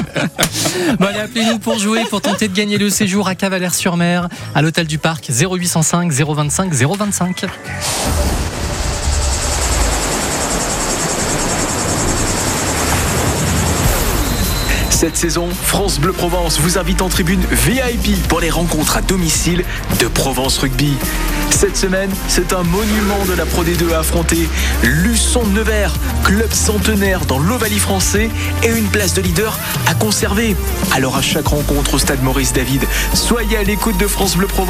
[0.99, 4.85] Bon, allez, appelez-nous pour jouer, pour tenter de gagner le séjour à Cavalère-sur-Mer, à l'hôtel
[4.85, 7.45] du Parc 0805 025 025.
[14.99, 19.63] Cette saison, France Bleu Provence vous invite en tribune VIP pour les rencontres à domicile
[19.97, 20.93] de Provence Rugby.
[21.51, 24.49] Cette semaine, c'est un monument de la Pro D2 à affronter.
[24.83, 25.93] Luçon Nevers,
[26.25, 28.29] club centenaire dans l'Ovalie français
[28.61, 30.57] et une place de leader à conserver.
[30.93, 32.83] Alors à chaque rencontre au stade Maurice David,
[33.13, 34.67] soyez à l'écoute de France Bleu Provence.